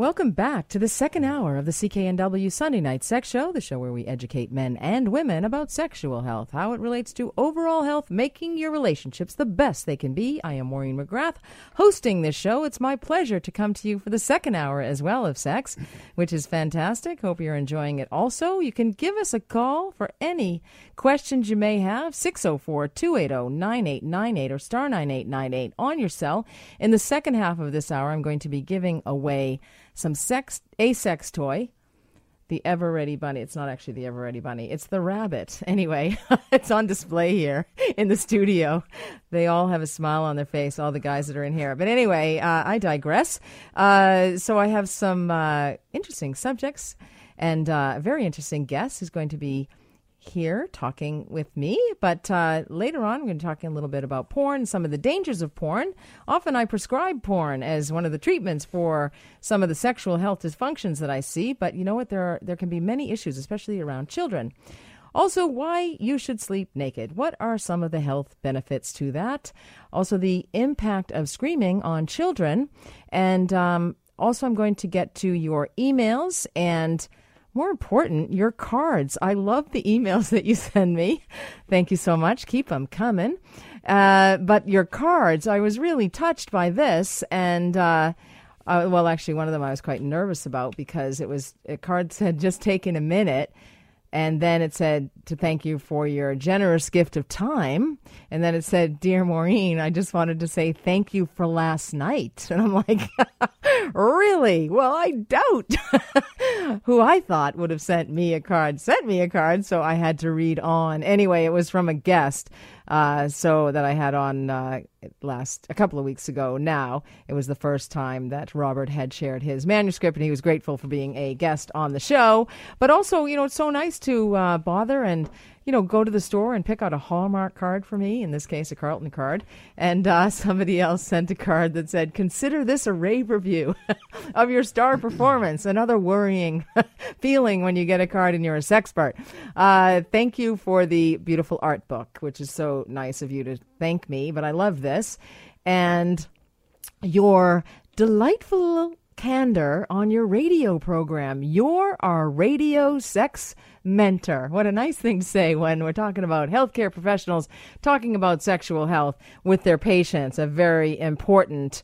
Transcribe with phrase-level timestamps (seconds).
[0.00, 3.78] Welcome back to the second hour of the CKNW Sunday Night Sex Show, the show
[3.78, 8.10] where we educate men and women about sexual health, how it relates to overall health,
[8.10, 10.40] making your relationships the best they can be.
[10.42, 11.34] I am Maureen McGrath,
[11.74, 12.64] hosting this show.
[12.64, 15.76] It's my pleasure to come to you for the second hour as well of sex,
[16.14, 17.20] which is fantastic.
[17.20, 18.58] Hope you're enjoying it also.
[18.58, 20.62] You can give us a call for any
[20.96, 26.46] questions you may have, 604 280 9898 or star 9898 on your cell.
[26.78, 29.60] In the second half of this hour, I'm going to be giving away
[29.94, 31.70] some sex a sex toy.
[32.48, 33.40] The ever ready bunny.
[33.40, 34.72] It's not actually the ever ready bunny.
[34.72, 35.60] It's the rabbit.
[35.68, 36.18] Anyway
[36.52, 38.82] it's on display here in the studio.
[39.30, 41.76] They all have a smile on their face all the guys that are in here.
[41.76, 43.38] But anyway uh, i digress.
[43.74, 46.96] Uh, so i have some uh, interesting subjects
[47.38, 49.68] and uh, a very interesting guest who's going to be
[50.20, 51.80] here talking with me.
[52.00, 54.90] But uh, later on, we're going to talk a little bit about porn, some of
[54.90, 55.94] the dangers of porn.
[56.28, 60.42] Often I prescribe porn as one of the treatments for some of the sexual health
[60.42, 61.54] dysfunctions that I see.
[61.54, 62.10] But you know what?
[62.10, 64.52] There, are, there can be many issues, especially around children.
[65.14, 67.16] Also, why you should sleep naked.
[67.16, 69.52] What are some of the health benefits to that?
[69.92, 72.68] Also, the impact of screaming on children.
[73.08, 77.08] And um, also, I'm going to get to your emails and
[77.54, 79.18] more important, your cards.
[79.20, 81.24] I love the emails that you send me.
[81.68, 82.46] Thank you so much.
[82.46, 83.36] Keep them coming.
[83.86, 87.24] Uh, but your cards, I was really touched by this.
[87.30, 88.12] And, uh,
[88.66, 91.76] uh, well, actually, one of them I was quite nervous about because it was, a
[91.76, 93.52] card said just taken a minute.
[94.12, 97.98] And then it said to thank you for your generous gift of time.
[98.30, 101.92] And then it said, Dear Maureen, I just wanted to say thank you for last
[101.94, 102.48] night.
[102.50, 103.00] And I'm like,
[103.94, 104.68] Really?
[104.68, 105.70] Well, I doubt
[106.84, 109.64] who I thought would have sent me a card sent me a card.
[109.64, 111.02] So I had to read on.
[111.02, 112.50] Anyway, it was from a guest.
[112.90, 114.80] Uh, so that I had on uh,
[115.22, 116.56] last a couple of weeks ago.
[116.56, 120.40] Now it was the first time that Robert had shared his manuscript, and he was
[120.40, 122.48] grateful for being a guest on the show.
[122.80, 125.30] But also, you know, it's so nice to uh, bother and
[125.70, 128.32] you know, go to the store and pick out a Hallmark card for me, in
[128.32, 129.44] this case, a Carlton card.
[129.76, 133.76] And uh, somebody else sent a card that said, Consider this a rave review
[134.34, 135.64] of your star performance.
[135.64, 136.64] Another worrying
[137.20, 139.12] feeling when you get a card and you're a sexpert.
[139.54, 143.56] Uh, thank you for the beautiful art book, which is so nice of you to
[143.78, 145.18] thank me, but I love this.
[145.64, 146.26] And
[147.00, 147.62] your
[147.94, 151.42] delightful candor on your radio program.
[151.42, 153.54] You're our radio sex
[153.84, 154.48] mentor.
[154.48, 157.46] What a nice thing to say when we're talking about healthcare professionals
[157.82, 160.38] talking about sexual health with their patients.
[160.38, 161.82] A very important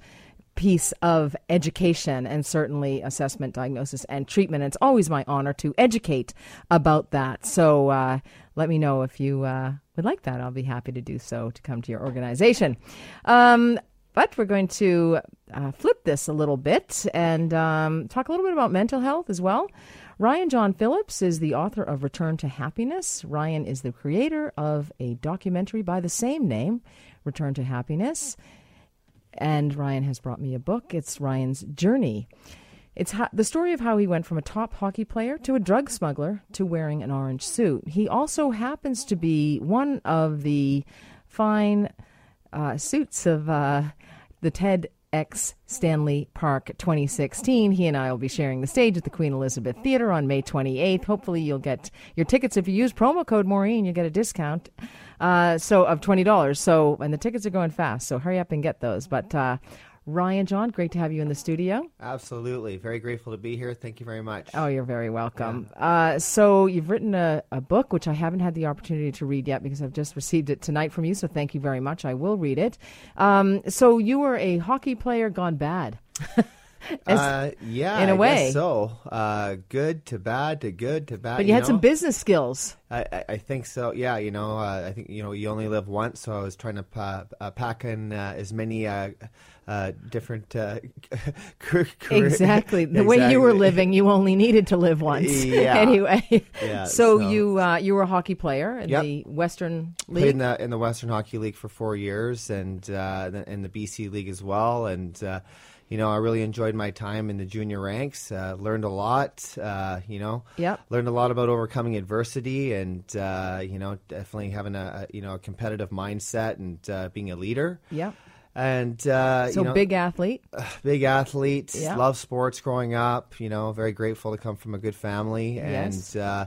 [0.54, 4.64] piece of education and certainly assessment, diagnosis, and treatment.
[4.64, 6.32] It's always my honor to educate
[6.70, 7.44] about that.
[7.44, 8.20] So uh,
[8.54, 10.40] let me know if you uh, would like that.
[10.40, 12.78] I'll be happy to do so to come to your organization.
[13.26, 13.78] Um,
[14.16, 15.18] but we're going to
[15.52, 19.28] uh, flip this a little bit and um, talk a little bit about mental health
[19.28, 19.70] as well.
[20.18, 23.26] Ryan John Phillips is the author of Return to Happiness.
[23.26, 26.80] Ryan is the creator of a documentary by the same name,
[27.24, 28.38] Return to Happiness.
[29.34, 30.94] And Ryan has brought me a book.
[30.94, 32.26] It's Ryan's Journey.
[32.94, 35.60] It's ha- the story of how he went from a top hockey player to a
[35.60, 37.86] drug smuggler to wearing an orange suit.
[37.88, 40.84] He also happens to be one of the
[41.26, 41.90] fine
[42.56, 43.82] uh, suits of uh,
[44.40, 47.72] the TED X Stanley Park 2016.
[47.72, 50.42] He and I will be sharing the stage at the Queen Elizabeth Theatre on May
[50.42, 51.04] 28th.
[51.04, 53.84] Hopefully, you'll get your tickets if you use promo code Maureen.
[53.84, 54.68] You get a discount,
[55.20, 56.60] uh, so of twenty dollars.
[56.60, 58.08] So, and the tickets are going fast.
[58.08, 59.06] So hurry up and get those.
[59.06, 59.56] But uh,
[60.06, 61.82] Ryan John, great to have you in the studio.
[62.00, 62.76] Absolutely.
[62.76, 63.74] Very grateful to be here.
[63.74, 64.48] Thank you very much.
[64.54, 65.68] Oh, you're very welcome.
[65.72, 65.86] Yeah.
[65.86, 69.48] Uh, so, you've written a, a, book, which I haven't had the opportunity to read
[69.48, 71.14] yet because I've just received it tonight from you.
[71.14, 72.04] So, thank you very much.
[72.04, 72.78] I will read it.
[73.16, 75.98] Um, so, you were a hockey player gone bad.
[77.06, 78.50] As, uh, yeah, in a I way.
[78.52, 78.92] so.
[79.10, 81.36] Uh, good to bad to good to bad.
[81.36, 81.68] But you, you had know?
[81.68, 82.76] some business skills.
[82.90, 83.92] I, I, think so.
[83.92, 86.54] Yeah, you know, uh, I think you know you only live once, so I was
[86.54, 89.10] trying to pa- uh, pack in uh, as many uh,
[89.68, 90.78] uh, different uh,
[91.10, 92.84] exactly the exactly.
[93.02, 95.74] way you were living you only needed to live once yeah.
[95.74, 96.22] anyway
[96.62, 99.02] yeah, so, so, you uh, you were a hockey player in yep.
[99.02, 102.88] the western league played in the in the western hockey league for four years and
[102.90, 105.40] uh, in the bc league as well and uh,
[105.88, 108.32] you know, I really enjoyed my time in the junior ranks.
[108.32, 109.56] Uh, learned a lot.
[109.60, 110.80] Uh, you know, yep.
[110.90, 115.22] learned a lot about overcoming adversity, and uh, you know, definitely having a, a, you
[115.22, 117.80] know a competitive mindset and uh, being a leader.
[117.90, 118.12] Yeah
[118.56, 120.42] and uh, so you know, big athlete,
[120.82, 121.74] big athlete.
[121.74, 121.94] Yeah.
[121.94, 123.38] Love sports growing up.
[123.38, 126.16] You know, very grateful to come from a good family, and yes.
[126.16, 126.46] uh,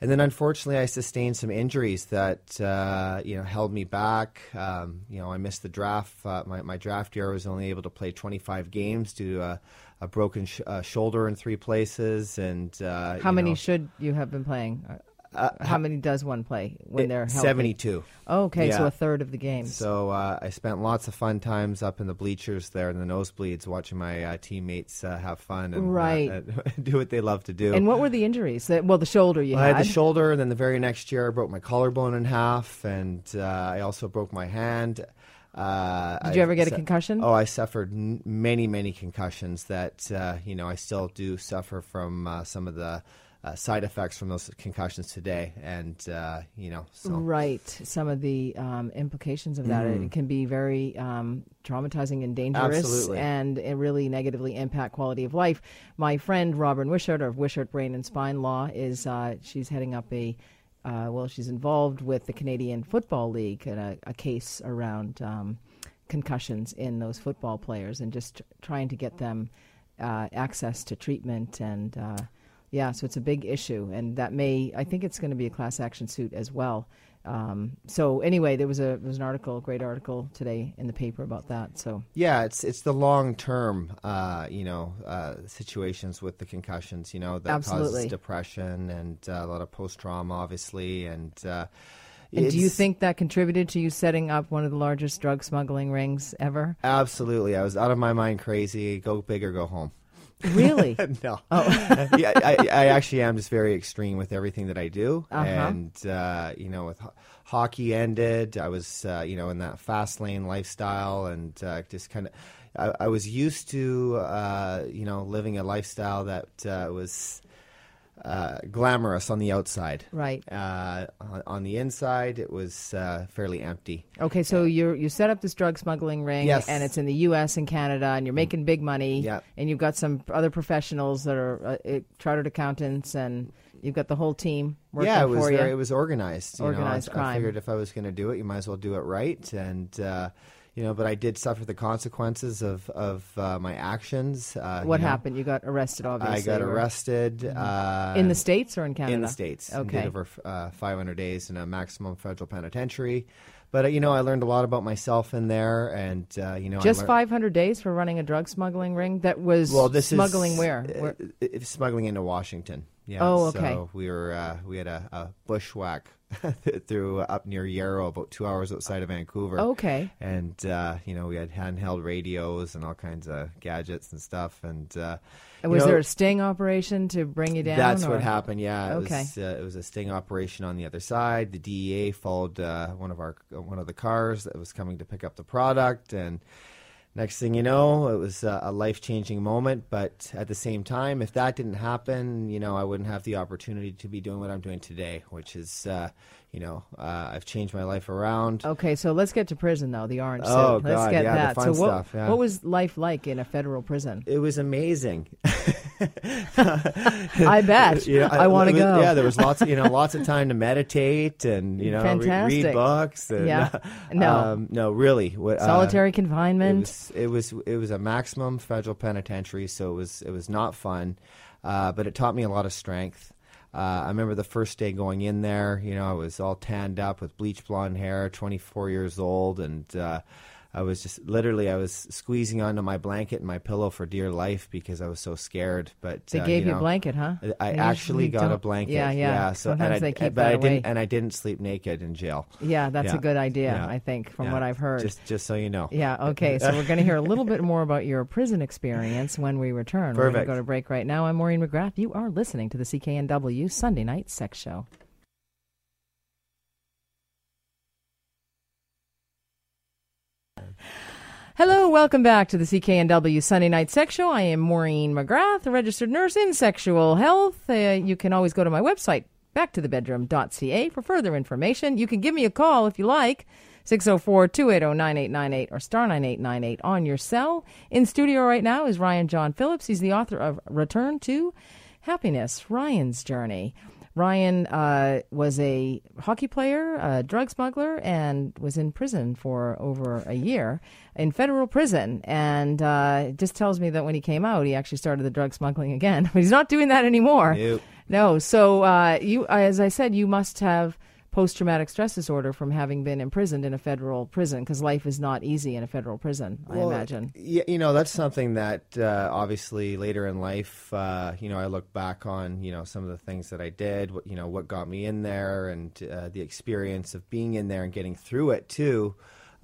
[0.00, 4.42] and then unfortunately, I sustained some injuries that uh, you know held me back.
[4.54, 6.24] Um, you know, I missed the draft.
[6.24, 9.42] Uh, my my draft year I was only able to play 25 games due to
[9.42, 9.60] a,
[10.02, 12.38] a broken sh- uh, shoulder in three places.
[12.38, 14.84] And uh, How many know, should you have been playing?
[15.34, 17.46] Uh, How many does one play when it- they're healthy?
[17.46, 18.04] 72.
[18.26, 19.74] Oh, okay, so a third of the games.
[19.74, 23.04] So uh, I spent lots of fun times up in the bleachers there in the
[23.04, 26.42] nosebleeds, watching my uh, teammates uh, have fun and uh, Right.
[26.82, 27.74] do what they love to do.
[27.74, 28.66] and what were the injuries?
[28.68, 29.76] That, well, the shoulder you Well, I had.
[29.76, 32.84] had the shoulder, and then the very next year, I broke my collarbone in half,
[32.84, 35.04] and uh, I also broke my hand.
[35.54, 37.22] Uh, Did you ever get a concussion?
[37.24, 41.80] Oh, I suffered n- many, many concussions that uh, you know I still do suffer
[41.80, 43.02] from uh, some of the
[43.44, 47.66] uh, side effects from those concussions today, and uh, you know, so Right.
[47.84, 52.78] Some of the um, implications of that it can be very um, traumatizing and dangerous,
[52.78, 53.18] Absolutely.
[53.18, 55.62] and it really negatively impact quality of life.
[55.96, 60.12] My friend Robin Wishart of Wishart Brain and Spine Law is uh, she's heading up
[60.12, 60.36] a
[60.84, 65.58] uh, well, she's involved with the Canadian Football League and a, a case around um,
[66.08, 69.50] concussions in those football players, and just trying to get them
[70.00, 71.96] uh, access to treatment and.
[72.76, 75.46] Yeah, so it's a big issue, and that may I think it's going to be
[75.46, 76.78] a class action suit as well.
[77.24, 80.86] Um, so anyway, there was a there was an article, a great article today in
[80.86, 81.78] the paper about that.
[81.78, 87.14] So Yeah, it's it's the long term, uh, you know, uh, situations with the concussions,
[87.14, 88.04] you know, that Absolutely.
[88.04, 91.32] causes depression and uh, a lot of post trauma, obviously, and.
[91.44, 91.66] Uh,
[92.32, 95.42] And do you think that contributed to you setting up one of the largest drug
[95.42, 96.76] smuggling rings ever?
[96.82, 99.00] Absolutely, I was out of my mind, crazy.
[99.00, 99.90] Go big or go home.
[100.44, 100.96] Really?
[101.22, 101.40] no.
[101.50, 102.08] Oh.
[102.16, 105.44] yeah, I, I actually am just very extreme with everything that I do, Uh-huh.
[105.44, 109.80] and uh, you know, with ho- hockey ended, I was uh, you know in that
[109.80, 112.32] fast lane lifestyle, and uh, just kind of.
[112.78, 117.40] I, I was used to, uh, you know, living a lifestyle that uh, was
[118.26, 120.04] uh, glamorous on the outside.
[120.10, 120.42] Right.
[120.50, 124.04] Uh, on, on the inside, it was uh, fairly empty.
[124.20, 126.68] Okay, so you you set up this drug smuggling ring, Yes.
[126.68, 127.56] and it's in the U.S.
[127.56, 129.40] and Canada, and you're making big money, Yeah.
[129.56, 134.16] and you've got some other professionals that are uh, chartered accountants, and you've got the
[134.16, 135.56] whole team working yeah, it was for you.
[135.58, 136.58] very, it was organized.
[136.58, 137.26] You Organized know, I, crime.
[137.26, 139.00] I figured if I was going to do it, you might as well do it
[139.00, 140.30] right, and uh,
[140.76, 144.56] you know, but I did suffer the consequences of of uh, my actions.
[144.56, 145.08] Uh, what you know.
[145.08, 145.36] happened?
[145.38, 146.36] You got arrested, obviously.
[146.36, 149.14] I got or- arrested uh, in the states or in Canada?
[149.14, 149.72] in the states.
[149.72, 150.02] Okay.
[150.02, 153.26] did over uh, 500 days in a maximum federal penitentiary.
[153.72, 156.68] But uh, you know, I learned a lot about myself in there, and uh, you
[156.68, 160.08] know, Just lear- 500 days for running a drug smuggling ring that was Well, this
[160.08, 160.82] smuggling is, where?
[160.82, 161.16] Where-
[161.62, 162.84] smuggling into Washington.
[163.06, 163.18] Yeah.
[163.20, 163.74] Oh, okay.
[163.74, 166.10] So we were uh, we had a, a bushwhack
[166.88, 169.60] through uh, up near Yarrow, about two hours outside of Vancouver.
[169.60, 170.10] Okay.
[170.20, 174.58] And uh, you know we had handheld radios and all kinds of gadgets and stuff.
[174.64, 175.18] And, uh,
[175.62, 177.76] And was know, there a sting operation to bring you down?
[177.78, 178.60] That's or- what happened.
[178.60, 178.94] Yeah.
[178.94, 179.20] It Okay.
[179.20, 181.52] Was, uh, it was a sting operation on the other side.
[181.52, 185.04] The DEA followed uh, one of our one of the cars that was coming to
[185.04, 186.40] pick up the product, and
[187.16, 189.84] next thing you know, it was a life changing moment.
[189.90, 193.36] But at the same time, if that didn't happen, you know, I wouldn't have the
[193.36, 196.10] opportunity to be doing what I'm doing today, which is, uh,
[196.56, 198.64] you know, uh, I've changed my life around.
[198.64, 200.06] Okay, so let's get to prison though.
[200.06, 200.84] The orange Oh, suit.
[200.86, 201.54] Let's God, get yeah, the that.
[201.54, 202.28] fun so what, stuff, yeah.
[202.30, 204.24] what was life like in a federal prison?
[204.26, 205.26] It was amazing.
[206.58, 208.06] I bet.
[208.16, 209.00] You know, I want to go.
[209.00, 212.02] Yeah, there was lots, of, you know, lots of time to meditate and you know
[212.16, 213.30] re- read books.
[213.30, 213.68] And, Yeah.
[214.12, 214.32] No.
[214.34, 215.30] um, no, really.
[215.30, 216.80] What, uh, Solitary it confinement.
[216.80, 220.74] was, it was it was a maximum federal penitentiary, so it was it was not
[220.74, 221.18] fun,
[221.64, 223.32] uh, but it taught me a lot of strength.
[223.76, 225.82] Uh, I remember the first day going in there.
[225.84, 229.94] You know, I was all tanned up with bleach blonde hair, 24 years old, and
[229.94, 230.22] uh,
[230.76, 234.30] I was just literally I was squeezing onto my blanket and my pillow for dear
[234.30, 235.90] life because I was so scared.
[236.02, 237.36] But they uh, gave you, know, a blanket, huh?
[237.58, 238.92] I They actually got a blanket.
[238.92, 239.52] Yeah, yeah.
[239.54, 240.68] so Sometimes and I, they keep but that I away.
[240.68, 242.46] didn't, and I didn't sleep naked in jail.
[242.60, 243.72] Yeah, that's a good idea.
[243.72, 243.86] Yeah.
[243.86, 244.52] I think, from Yeah.
[244.52, 245.00] what I've heard.
[245.00, 245.88] Just just so you know.
[245.90, 246.58] Yeah, okay.
[246.58, 249.72] So we're going to hear a little bit more about your prison experience when we
[249.72, 250.14] return.
[250.14, 251.24] We're going to go to break right now.
[251.24, 251.92] I'm Maureen McGrath.
[251.96, 254.86] You are listening to the CKNW Sunday Night Sex Show.
[261.58, 264.30] Hello, welcome back to the CKNW Sunday Night Sex Show.
[264.30, 267.70] I am Maureen McGrath, a registered nurse in sexual health.
[267.70, 269.24] Uh, you can always go to my website,
[269.56, 271.96] backtothebedroom.ca, for further information.
[271.96, 273.46] You can give me a call if you like,
[273.84, 277.64] 604 280 9898 or star 9898 on your cell.
[277.90, 279.86] In studio right now is Ryan John Phillips.
[279.86, 281.54] He's the author of Return to
[282.02, 283.74] Happiness Ryan's Journey.
[284.16, 290.24] Ryan uh, was a hockey player, a drug smuggler, and was in prison for over
[290.26, 290.80] a year
[291.14, 292.22] in federal prison.
[292.24, 295.30] And uh, it just tells me that when he came out, he actually started the
[295.30, 296.30] drug smuggling again.
[296.32, 297.54] But he's not doing that anymore.
[297.54, 297.82] Nope.
[298.08, 298.38] No.
[298.38, 300.96] So uh, you, as I said, you must have
[301.36, 305.20] post traumatic stress disorder from having been imprisoned in a federal prison because life is
[305.20, 306.64] not easy in a federal prison.
[306.66, 307.30] I Well, imagine.
[307.34, 311.66] Yeah, you know that's something that uh, obviously later in life, uh, you know, I
[311.66, 314.48] look back on, you know, some of the things that I did, what, you know,
[314.48, 318.14] what got me in there, and uh, the experience of being in there and getting
[318.14, 319.14] through it too.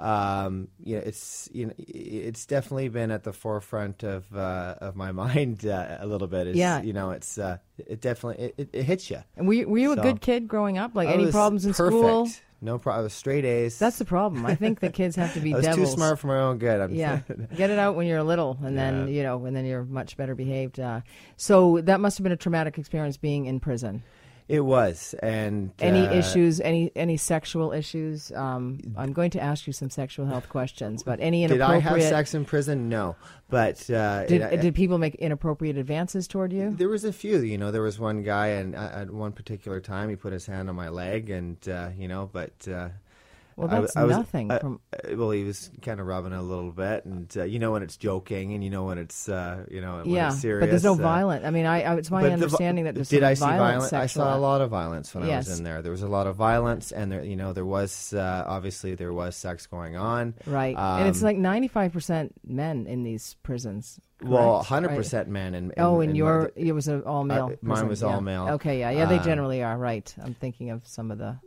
[0.02, 4.96] Um, you know, it's you know, it's definitely been at the forefront of uh, of
[4.96, 6.48] my mind uh, a little bit.
[6.48, 6.82] It's, Yeah.
[6.82, 9.22] you know, it's uh, it definitely it, it, it hits you.
[9.36, 10.96] And were you, were you a good kid growing up?
[10.96, 11.98] Like I any problems in perfect.
[12.00, 12.28] school?
[12.64, 13.08] No problem.
[13.10, 13.78] Straight A's.
[13.78, 14.44] That's the problem.
[14.46, 15.90] I think the kids have to be I was devils.
[15.90, 16.80] too smart for my own good.
[16.80, 17.20] I'm Yeah,
[17.56, 19.14] get it out when you're little, and then Yeah.
[19.14, 20.78] you know, and then you're much better behaved.
[20.80, 21.00] Uh,
[21.36, 24.02] so that must have been a traumatic experience being in prison.
[24.48, 26.60] It was, and Any uh, issues?
[26.60, 28.30] Any any sexual issues?
[28.32, 32.02] Um, I'm going to ask you some sexual health questions, but any Did I inappropriate?
[32.04, 32.88] have sex in prison?
[32.88, 33.16] No,
[33.48, 36.70] but uh, Did, it- did people make inappropriate advances toward you?
[36.76, 37.38] there was a few.
[37.38, 40.44] You know, there was one guy, and uh, at one particular time, he put his
[40.46, 42.88] hand on my leg, and uh, you know, but uh,
[43.62, 44.50] Well, that's I was- nothing.
[44.50, 44.80] I- from
[45.14, 47.82] well, he was kind of rubbing it a little bit, and uh, you know when
[47.82, 50.62] it's joking, and you know when it's uh, you know when yeah, it's serious.
[50.62, 51.44] but there's no uh, violent.
[51.44, 53.92] I mean, I, I it's my but the understanding that there's did I see violence?
[53.92, 55.82] I saw a lot of violence when I was in there.
[55.82, 59.12] There was a lot of violence, and there, you know, there was uh, obviously there
[59.12, 60.34] was sex going on.
[60.46, 64.00] Right, and it's Um, like 95 percent men in these prisons.
[64.22, 64.68] Well, correct?
[64.68, 64.96] hundred Right.
[64.98, 65.54] percent men.
[65.54, 67.46] And, Oh, and your my- it was an all male.
[67.52, 68.50] Uh, mine was all male.
[68.50, 69.76] Okay, yeah, yeah, they Um, generally are.
[69.76, 71.38] Right, I'm thinking of some of the.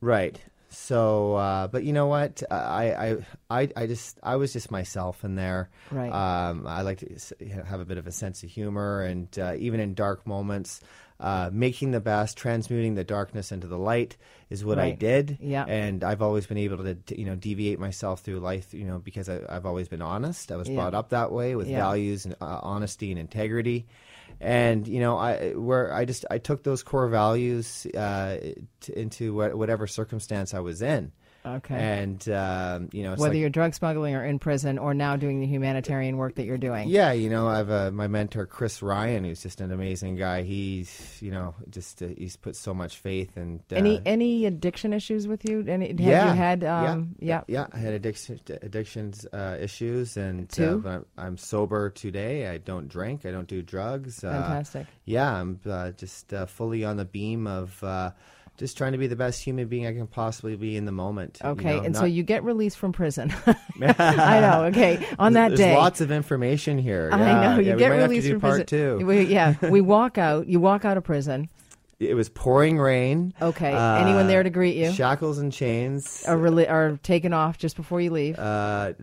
[0.00, 0.40] Right.
[0.72, 2.42] So, uh, but you know what?
[2.50, 3.16] I, I,
[3.50, 5.70] I, I just, I was just myself in there.
[5.90, 6.10] Right.
[6.10, 9.80] Um, I like to have a bit of a sense of humor, and uh, even
[9.80, 10.80] in dark moments,
[11.22, 14.16] uh, making the best, transmuting the darkness into the light
[14.50, 15.38] is what I did.
[15.40, 15.64] Yeah.
[15.64, 19.28] And I've always been able to, you know, deviate myself through life, you know, because
[19.28, 20.50] I, I've always been honest.
[20.50, 20.74] I was Yeah.
[20.74, 21.78] brought up that way with Yeah.
[21.78, 23.86] values and uh, honesty and integrity.
[24.40, 28.38] And you know, I where I just I took those core values uh,
[28.80, 31.12] t- into wha- whatever circumstance I was in.
[31.44, 31.74] Okay.
[31.74, 35.40] And um, you know, Whether like, you're drug smuggling or in prison or now doing
[35.40, 36.88] the humanitarian work that you're doing.
[36.88, 40.42] yeah, you know, I have uh, my mentor Chris Ryan, who's just an amazing guy.
[40.42, 44.92] He's you know just uh, he's put so much faith and uh, Any any addiction
[44.92, 45.64] issues with you?
[45.66, 47.42] Any have yeah, you had yeah, um yeah.
[47.48, 50.84] yeah, I had addiction addictions uh, issues, and uh, Two?
[50.86, 52.48] I'm, I'm sober today.
[52.48, 53.26] I don't drink.
[53.26, 54.22] I don't do drugs.
[54.22, 54.86] Uh, Fantastic.
[55.04, 58.10] yeah, I'm uh, just uh, fully on the beam of uh,
[58.62, 61.38] just trying to be the best human being I can possibly be in the moment.
[61.42, 63.34] you Okay, know, and so you get released from prison.
[63.82, 64.64] I know.
[64.66, 67.10] Okay, on that There's day, lots of information here.
[67.12, 68.98] I Yeah, know you yeah, get might have to released do from part prison.
[69.00, 69.04] two.
[69.06, 70.46] We, yeah, we walk out.
[70.46, 71.48] You walk out of prison.
[71.98, 73.32] It was pouring rain.
[73.40, 74.92] Okay, Uh, anyone there to greet you?
[74.92, 76.24] Shackles and chains.
[76.26, 76.36] Are,
[76.68, 78.38] are taken off just before you leave.
[78.38, 78.94] Uh,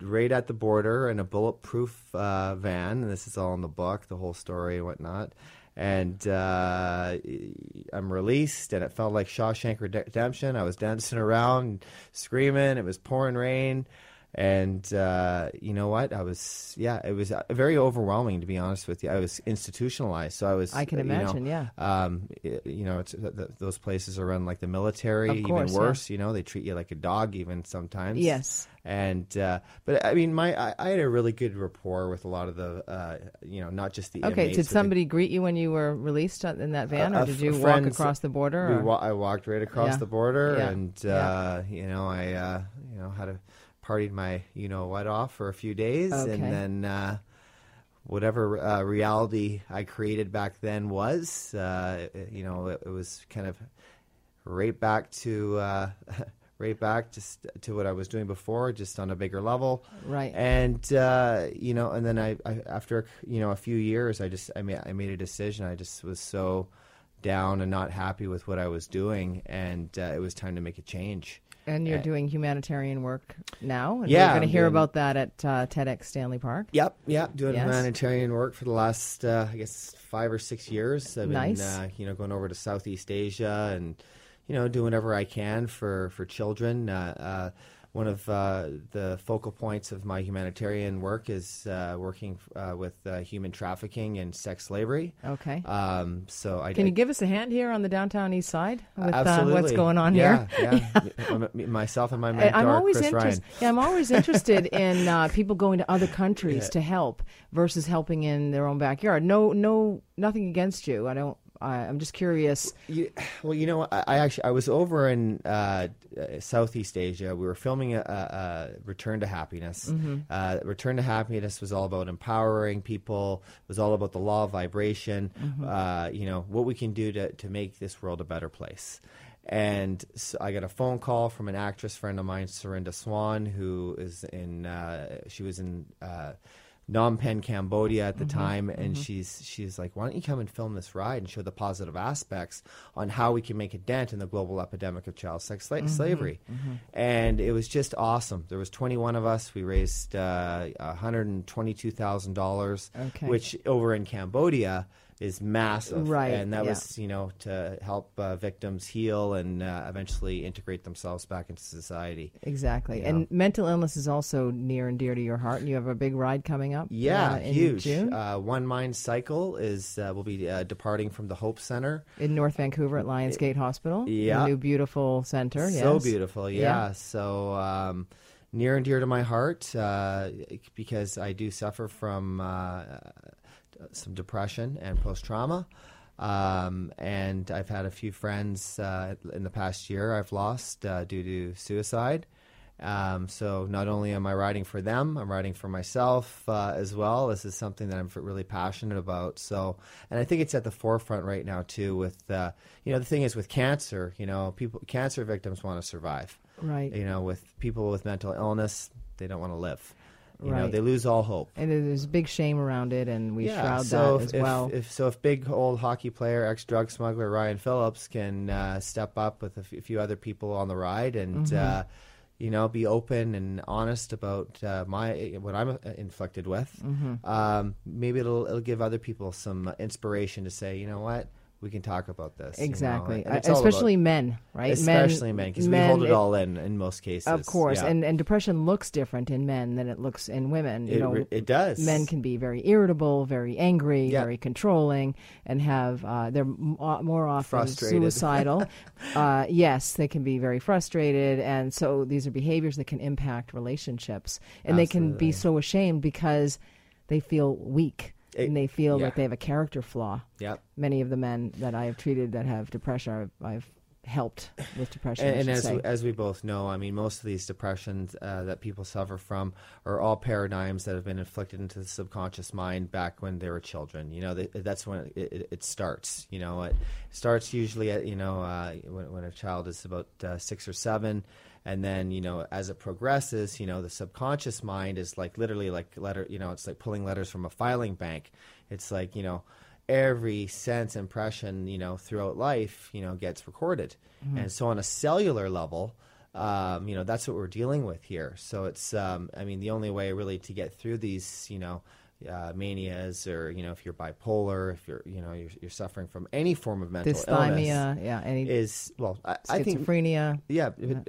[0.00, 3.68] right at the border in a bulletproof uh, van, and this is all in the
[3.68, 5.32] book, the whole story and whatnot.
[5.76, 7.16] And uh,
[7.92, 10.54] I'm released, and it felt like Shawshank Redemption.
[10.54, 12.78] I was dancing around, screaming.
[12.78, 13.86] It was pouring rain,
[14.34, 16.12] and uh, you know what?
[16.12, 19.10] I was, yeah, it was uh, very overwhelming to be honest with you.
[19.10, 20.74] I was institutionalized, so I was.
[20.74, 21.68] I can you know, imagine, yeah.
[21.78, 25.74] um, you know, it's, th- th- those places are run like the military, course, even
[25.74, 25.78] yeah.
[25.88, 26.10] worse.
[26.10, 28.18] You know, they treat you like a dog, even sometimes.
[28.18, 28.66] Yes.
[28.86, 32.28] And uh, but I mean, my I, I had a really good rapport with a
[32.28, 35.30] lot of the, uh, you know, not just the Okay, did but the- somebody greet
[35.30, 38.76] you when you were released in that van, or did you walk across the border?
[38.76, 39.96] we wa- I walked right across Yeah.
[39.96, 40.68] the border, Yeah.
[40.68, 41.14] and Yeah.
[41.16, 42.62] uh, you know, I uh,
[42.92, 43.38] you know had a
[43.84, 46.32] partied my you know what off for a few days, Okay.
[46.32, 46.84] and then.
[46.84, 47.18] Uh,
[48.06, 53.46] Whatever uh, reality I created back then was, uh, you know, it, it was kind
[53.46, 53.56] of
[54.44, 55.90] right back to uh,
[56.58, 59.86] right back just to what I was doing before, just on a bigger level.
[60.04, 60.34] Right.
[60.34, 64.28] And uh, you know, and then I, I after you know a few years, I
[64.28, 65.64] just I made I made a decision.
[65.64, 66.68] I just was so
[67.22, 70.60] down and not happy with what I was doing, and uh, it was time to
[70.60, 71.40] make a change.
[71.66, 74.02] And you're Uh, doing humanitarian work now.
[74.02, 76.66] And Yeah, we're going to hear doing- about that at uh, TEDx Stanley Park.
[76.72, 77.34] Yep, yep.
[77.36, 77.64] Doing Yes.
[77.64, 81.16] humanitarian work for the last, uh, I guess, five or six years.
[81.16, 81.58] I've Nice.
[81.58, 83.94] been, uh, you know, going over to Southeast Asia and,
[84.46, 86.88] you know, doing whatever I can for for children.
[87.94, 92.94] One of uh, the focal points of my humanitarian work is uh, working uh, with
[93.06, 95.14] uh, human trafficking and sex slavery.
[95.24, 95.62] Okay.
[95.64, 98.48] Um, so I Can you I- give us a hand here on the downtown east
[98.48, 100.82] side with uh, what's going on yeah, here?
[100.98, 101.08] Yeah,
[101.54, 101.66] yeah.
[101.66, 103.26] Myself and my mentor, I'm always Chris Ryan.
[103.28, 103.62] interested.
[103.62, 107.22] Yeah, I'm always interested in uh, people going to other countries to help
[107.52, 109.22] versus helping in their own backyard.
[109.22, 111.06] No, no, nothing against you.
[111.06, 112.72] I don't I, I'm just curious.
[112.88, 113.10] You,
[113.42, 117.34] well, you know, I, I actually I was over in uh, uh, Southeast Asia.
[117.34, 119.88] We were filming a, a, Return to Happiness.
[120.30, 123.42] Uh, Return to Happiness was all about empowering people.
[123.46, 125.30] It was all about the law of vibration.
[125.64, 129.00] Uh, you know what we can do to to make this world a better place.
[129.46, 133.44] And so I got a phone call from an actress friend of mine, Serinda Swan,
[133.46, 134.66] who is in.
[134.66, 135.86] Uh, she was in.
[136.90, 139.02] Phnom Penh, Cambodia at the mm-hmm, time, and mm-hmm.
[139.02, 141.96] she's she's like, "Why don't you come and film this ride and show the positive
[141.96, 142.62] aspects
[142.94, 145.78] on how we can make a dent in the global epidemic of child sex sla-
[145.78, 146.40] mm-hmm, slavery?"
[146.92, 148.44] And it was just awesome.
[148.48, 149.54] There was 21 of us.
[149.54, 154.86] We raised uh, 122 thousand dollars, which over in Cambodia
[155.24, 156.70] is massive, Right, And that yeah.
[156.70, 161.62] was you know to help uh, victims heal and uh, eventually integrate themselves back into
[161.62, 162.32] society.
[162.42, 163.00] Exactly.
[163.00, 163.08] Yeah.
[163.08, 165.94] And mental illness is also near and dear to your heart, and you have a
[165.94, 166.88] big ride coming up.
[166.90, 167.86] Yeah, uh, huge.
[167.86, 172.04] Uh, One Mind Cycle is uh, will be uh, departing from the Hope Center.
[172.18, 174.08] in North Vancouver at Lionsgate Hospital.
[174.08, 174.46] Yeah.
[174.46, 175.70] new beautiful center.
[175.70, 176.02] So yes.
[176.04, 176.92] beautiful, yeah.
[176.92, 178.06] So um,
[178.52, 180.30] near and dear to my heart uh,
[180.74, 182.82] because I do suffer from uh,
[183.92, 185.66] some depression and post trauma.
[186.18, 191.04] Um, and I've had a few friends uh, in the past year I've lost uh,
[191.04, 192.26] due to suicide.
[192.80, 196.94] Um, so not only am I writing for them, I'm writing for myself uh, as
[196.94, 197.28] well.
[197.28, 199.38] This is something that I'm really passionate about.
[199.38, 199.76] So,
[200.10, 201.96] and I think it's at the forefront right now too.
[201.96, 202.50] With uh,
[202.84, 206.36] you know, the thing is with cancer, you know, people cancer victims want to survive.
[206.60, 206.92] Right.
[206.92, 209.94] You know, with people with mental illness, they don't want to live.
[210.44, 210.72] You know, Right.
[210.72, 211.50] they lose all hope.
[211.56, 214.66] And there's big shame around it, and we shroud so that if, as well.
[214.66, 218.80] If, if so, if big old hockey player, ex drug smuggler Ryan Phillips can uh,
[218.80, 221.56] step up with a f- a few other people on the ride and Mm-hmm.
[221.56, 221.82] uh,
[222.36, 227.24] you know be open and honest about uh, my what I'm uh, inflicted with, Mm-hmm.
[227.24, 231.28] um, maybe it'll it'll give other people some inspiration to say, you know what,
[231.64, 232.58] we can talk about this.
[232.58, 234.72] you know, exactly, it's all about- especially men, right?
[234.72, 237.26] especially men because we hold it, all in in most cases.
[237.26, 237.88] Of course, Yeah.
[237.88, 240.86] and and depression looks different in men than it looks in women.
[240.86, 241.78] You it, know, it does.
[241.84, 244.20] men can be very irritable, very angry, Yeah.
[244.20, 245.14] very controlling,
[245.46, 248.02] and have uh, they're m- uh, more often Frustrated.
[248.02, 248.64] suicidal.
[249.16, 253.54] uh, yes, they can be very frustrated, and so these are behaviors that can impact
[253.54, 256.58] relationships, and they can be so ashamed because
[257.08, 259.06] they feel weak It- and they feel yeah.
[259.06, 260.20] like they have a character flaw.
[260.40, 260.62] Yep.
[260.76, 263.70] Many of the men that I have treated that have depression, I've, I've
[264.06, 265.26] helped with depression.
[265.26, 265.80] And, and as say.
[265.82, 269.54] as we both know, I mean, most of these depressions uh, that people suffer from
[269.86, 273.60] are all paradigms that have been inflicted into the subconscious mind back when they were
[273.60, 274.12] children.
[274.12, 276.26] You know, they, that's when it, it, it starts.
[276.30, 276.76] You know, it
[277.10, 280.72] starts usually at you know uh, when, when a child is about uh, six or
[280.72, 281.24] seven.
[281.66, 285.70] And then, you know, as it progresses, you know, the subconscious mind is like literally
[285.70, 288.30] like letter, you know, it's like pulling letters from a filing bank.
[288.70, 289.42] It's like, you know,
[289.88, 293.94] every sense impression you know throughout life you know gets recorded
[294.36, 295.94] and so on a cellular level
[296.34, 299.70] um, you know that's what we're dealing with here so it's um, i mean the
[299.70, 301.82] only way really to get through these you know
[302.26, 306.06] uh, manias or you know if you're bipolar if you're you know you're, you're suffering
[306.06, 307.66] from any form of mental illness
[308.00, 310.40] yeah, any is well I, I think schizophrenia.
[310.48, 311.04] yeah, a-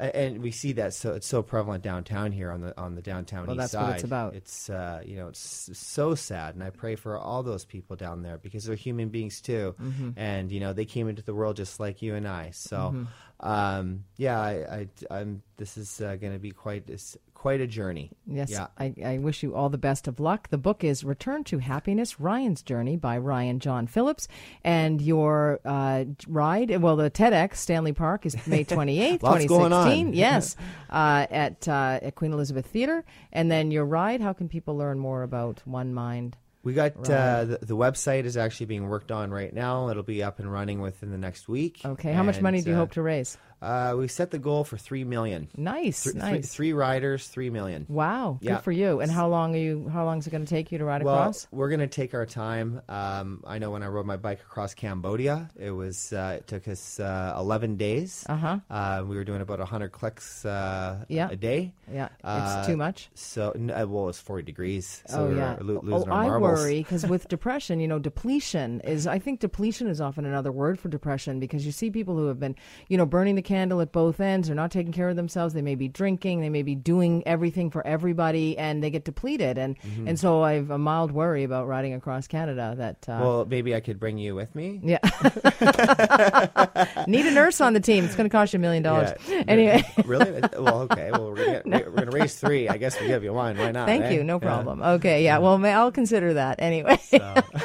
[0.00, 3.46] and we see that so it's so prevalent downtown here on the on the downtown
[3.46, 3.82] Well, east that's side.
[3.86, 4.34] what it's about.
[4.34, 8.22] It's uh, you know it's so sad, and I pray for all those people down
[8.22, 10.10] there because they're human beings too, Mm-hmm.
[10.16, 12.50] and you know they came into the world just like you and I.
[12.52, 13.06] So,
[13.40, 17.66] um, yeah, I, I am This is uh, going to be quite it's quite a
[17.66, 18.10] journey.
[18.26, 18.66] Yes, Yeah.
[18.78, 20.50] I, I wish you all the best of luck.
[20.50, 24.28] The book is Return to Happiness Ryan's Journey by Ryan John Phillips.
[24.62, 29.48] And your uh, ride, well, the TEDx Stanley Park is May 28th, Lots 2016.
[29.48, 30.12] going on.
[30.20, 30.54] Yes,
[30.90, 33.06] uh, at, uh, at Queen Elizabeth Theater.
[33.32, 36.36] And then your ride, how can people learn more about One Mind?
[36.62, 39.88] We got uh, the, the website is actually being worked on right now.
[39.88, 41.80] It'll be up and running within the next week.
[41.84, 43.38] Okay, how much money do you uh, hope to raise?
[43.62, 45.48] Uh, we set the goal for three million.
[45.56, 46.48] Nice, Th- three- nice.
[46.52, 47.86] three riders, three million.
[47.88, 48.58] Wow, good Yeah.
[48.58, 49.00] for you.
[49.00, 49.88] And how long are you?
[49.92, 51.46] How long is it going to take you to ride Well, across?
[51.50, 52.80] we're gonna take our time.
[52.88, 56.66] Um, I know when I rode my bike across Cambodia, it was uh, it took
[56.68, 58.24] us uh, eleven days.
[58.28, 58.58] Uh-huh.
[58.70, 61.28] Uh, we were doing about hundred clicks uh, Yeah.
[61.30, 61.74] a day.
[61.92, 63.10] Yeah, it's Uh, too much.
[63.14, 65.02] So well, it's forty degrees.
[65.06, 65.56] So oh we were yeah.
[65.60, 66.60] lo- oh, losing our I marbles.
[66.60, 69.06] worry because with depression, you know, depletion is.
[69.06, 72.38] I think depletion is often another word for depression because you see people who have
[72.40, 72.54] been,
[72.88, 74.46] you know, burning the candle at both ends.
[74.48, 75.54] They're not taking care of themselves.
[75.54, 76.40] They may be drinking.
[76.40, 79.58] They may be doing everything for everybody, and they get depleted.
[79.58, 80.08] And Mm-hmm.
[80.08, 82.74] and so I've a mild worry about riding across Canada.
[82.76, 84.80] That uh, Well, maybe I could bring you with me.
[84.82, 84.98] yeah,
[87.06, 88.04] need a nurse on the team.
[88.04, 89.10] It's going to cost you a million dollars.
[89.28, 89.44] Yeah.
[89.48, 89.82] Anyway.
[90.04, 90.40] really?
[90.58, 91.10] Well, okay.
[91.10, 92.68] Well, we're gonna, we're gonna raise three.
[92.68, 93.56] I guess we give you one.
[93.58, 93.86] Why not?
[93.86, 94.10] Thank eh?
[94.10, 94.24] you.
[94.24, 94.38] No Yeah.
[94.48, 94.82] problem.
[94.82, 95.24] Okay.
[95.24, 95.38] Yeah.
[95.38, 96.98] Well, may, I'll consider that anyway.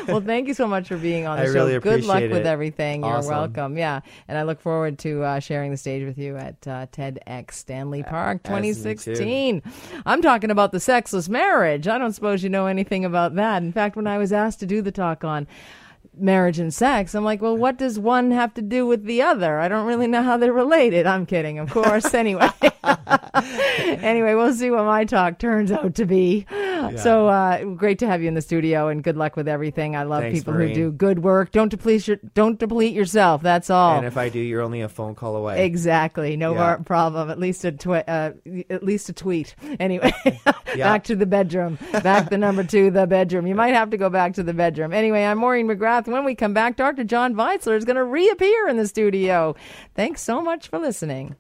[0.08, 1.54] well, thank you so much for being on the I show.
[1.54, 2.48] really Good luck appreciate with it.
[2.48, 3.04] everything.
[3.04, 3.78] You're welcome.
[3.78, 4.02] Yeah.
[4.28, 8.02] And I look forward to uh, sharing the stage with you at uh, TEDx Stanley
[8.02, 8.80] Park as me too.
[8.82, 9.64] 2016.
[10.06, 11.88] I'm talking about the sexless marriage.
[11.88, 13.62] I don't suppose you know anything about that.
[13.62, 15.48] In fact, when I was asked to do the talk on
[16.18, 17.14] marriage and sex.
[17.16, 19.60] I'm like, well, what does one have to do with the other?
[19.60, 21.06] I don't really know how they're related.
[21.06, 22.14] I'm kidding, of course.
[22.14, 22.50] anyway,
[23.36, 26.46] anyway, we'll see what my talk turns out to be.
[26.98, 29.96] So uh, great to have you in the studio, and good luck with everything.
[29.96, 30.70] I love Thanks, people Maureen.
[30.70, 31.52] who do good work.
[31.52, 33.42] Don't deplete your, don't deplete yourself.
[33.42, 33.98] That's all.
[33.98, 35.66] And if I do, you're only a phone call away.
[35.66, 36.76] Exactly, no Yeah.
[36.78, 37.30] problem.
[37.32, 38.34] At least a twi- uh,
[38.70, 39.56] at least a tweet.
[39.78, 40.14] Anyway,
[40.78, 41.78] back to the bedroom.
[41.92, 43.46] Back the number two, the bedroom.
[43.46, 44.94] You might have to go back to the bedroom.
[44.94, 46.05] Anyway, I'm Maureen McGrath.
[46.08, 47.04] When we come back, Dr.
[47.04, 49.56] John Weisler is going to reappear in the studio.
[49.96, 51.36] Thanks so much for listening.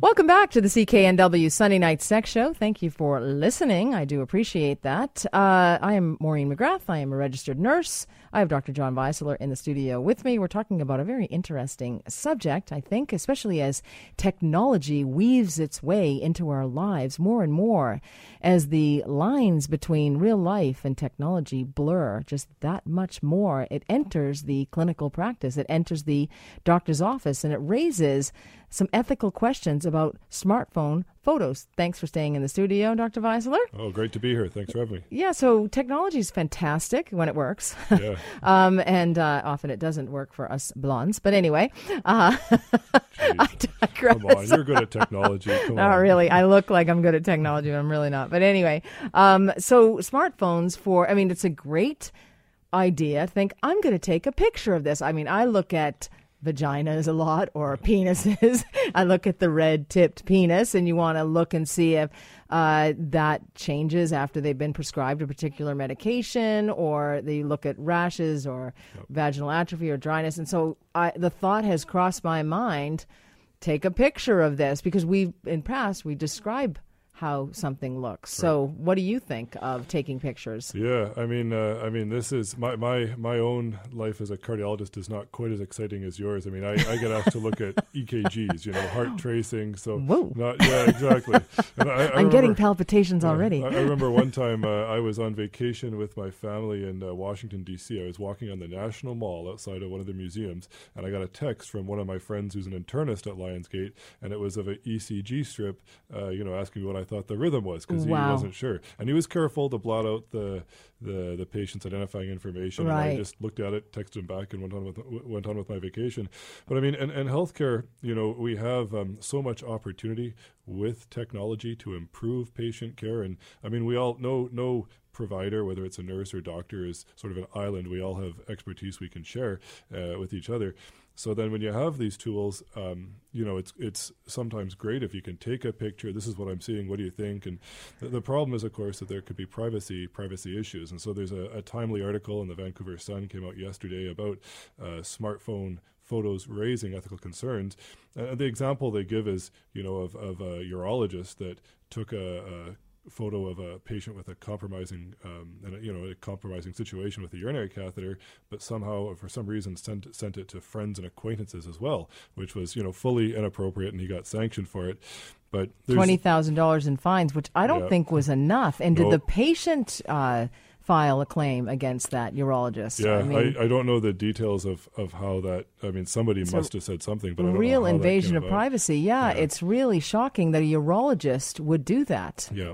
[0.00, 2.54] Welcome back to the CKNW Sunday Night Sex Show.
[2.54, 3.94] Thank you for listening.
[3.94, 5.26] I do appreciate that.
[5.30, 6.84] Uh, I am Maureen McGrath.
[6.88, 8.06] I am a registered nurse.
[8.32, 8.72] I have Dr.
[8.72, 10.38] John Weisler in the studio with me.
[10.38, 13.82] We're talking about a very interesting subject, I think, especially as
[14.16, 18.00] technology weaves its way into our lives more and more,
[18.40, 23.66] as the lines between real life and technology blur just that much more.
[23.70, 26.28] It enters the clinical practice, it enters the
[26.64, 28.32] doctor's office, and it raises
[28.68, 31.68] some ethical questions about smartphone photos.
[31.76, 33.20] Thanks for staying in the studio, Dr.
[33.20, 33.58] Weisler.
[33.78, 34.48] Oh, great to be here.
[34.48, 35.02] Thanks for having me.
[35.10, 37.74] Yeah, so technology is fantastic when it works.
[37.90, 38.16] Yeah.
[38.42, 41.18] um, and uh, often it doesn't work for us blondes.
[41.18, 41.70] But anyway,
[42.04, 42.36] uh,
[43.20, 43.48] I
[43.80, 44.16] digress.
[44.16, 45.50] Come on, you're good at technology.
[45.66, 46.00] Come Not on.
[46.00, 46.30] really.
[46.30, 48.30] I look like I'm good at technology, but I'm really not.
[48.30, 48.82] But anyway,
[49.14, 52.12] um, so smartphones for, I mean, it's a great
[52.72, 53.26] idea.
[53.26, 55.02] Think, I'm going to take a picture of this.
[55.02, 56.08] I mean, I look at
[56.44, 58.64] vaginas a lot or penises.
[58.94, 62.10] I look at the red tipped penis, and you want to look and see if
[62.50, 68.46] uh, that changes after they've been prescribed a particular medication, or they look at rashes
[68.46, 68.74] or
[69.08, 70.38] vaginal atrophy or dryness.
[70.38, 73.06] And so I, the thought has crossed my mind
[73.60, 76.78] take a picture of this because we in past we describe
[77.20, 78.32] how something looks.
[78.32, 80.72] So, what do you think of taking pictures?
[80.74, 84.38] Yeah, I mean, uh, I mean, this is my, my my own life as a
[84.38, 86.46] cardiologist is not quite as exciting as yours.
[86.46, 89.76] I mean, I, I get asked to look at EKGs, you know, heart tracing.
[89.76, 90.32] So, Whoa.
[90.34, 91.34] not yeah, exactly.
[91.78, 93.62] I, I I'm remember- getting palpitations already.
[93.64, 97.12] I, I remember one time uh, I was on vacation with my family in uh,
[97.12, 98.02] Washington D.C.
[98.02, 101.10] I was walking on the National Mall outside of one of the museums, and I
[101.10, 104.40] got a text from one of my friends who's an internist at Lionsgate, and it
[104.40, 105.82] was of an ECG strip,
[106.16, 108.26] uh, you know, asking me what I thought the rhythm was because Wow.
[108.26, 110.64] he wasn't sure, and he was careful to blot out the
[111.02, 112.86] the, the patient's identifying information.
[112.86, 115.56] And I just looked at it, texted him back, and went on with went on
[115.56, 116.28] with my vacation.
[116.66, 120.34] But I mean, and, and healthcare, you know, we have um, so much opportunity
[120.66, 125.84] with technology to improve patient care, and I mean, we all know no provider, whether
[125.84, 127.88] it's a nurse or doctor, is sort of an island.
[127.88, 129.58] We all have expertise we can share
[129.92, 130.74] uh, with each other.
[131.20, 135.12] So then, when you have these tools, um, you know, it's it's sometimes great if
[135.12, 136.14] you can take a picture.
[136.14, 136.88] This is what I'm seeing.
[136.88, 137.44] What do you think?
[137.44, 137.58] And
[138.00, 140.90] the, the problem is, of course, that there could be privacy privacy issues.
[140.90, 144.38] And so there's a, a timely article in the Vancouver Sun came out yesterday about
[144.80, 147.76] uh, smartphone photos raising ethical concerns.
[148.18, 152.38] Uh, the example they give is, you know, of, of a urologist that took a,
[152.38, 152.76] a
[153.08, 157.22] photo of a patient with a compromising, um, and a, you know, a compromising situation
[157.22, 158.18] with a urinary catheter,
[158.50, 162.54] but somehow, for some reason, sent sent it to friends and acquaintances as well, which
[162.54, 164.98] was, you know, fully inappropriate, and he got sanctioned for it.
[165.50, 167.88] But there's- Twenty thousand dollars in fines, which I don't Yeah.
[167.88, 168.80] think was enough.
[168.80, 169.10] And did No.
[169.12, 170.46] the patient uh,
[170.90, 173.04] file a claim against that urologist?
[173.04, 175.66] Yeah, I I, mean, I, don't know the details of, of how that.
[175.84, 178.36] I mean, somebody must have said something, but I don't real know how that invasion
[178.36, 178.50] of about.
[178.52, 178.98] privacy.
[178.98, 179.38] Yeah, Yeah.
[179.44, 182.48] it's really shocking that a urologist would do that.
[182.52, 182.72] Yeah,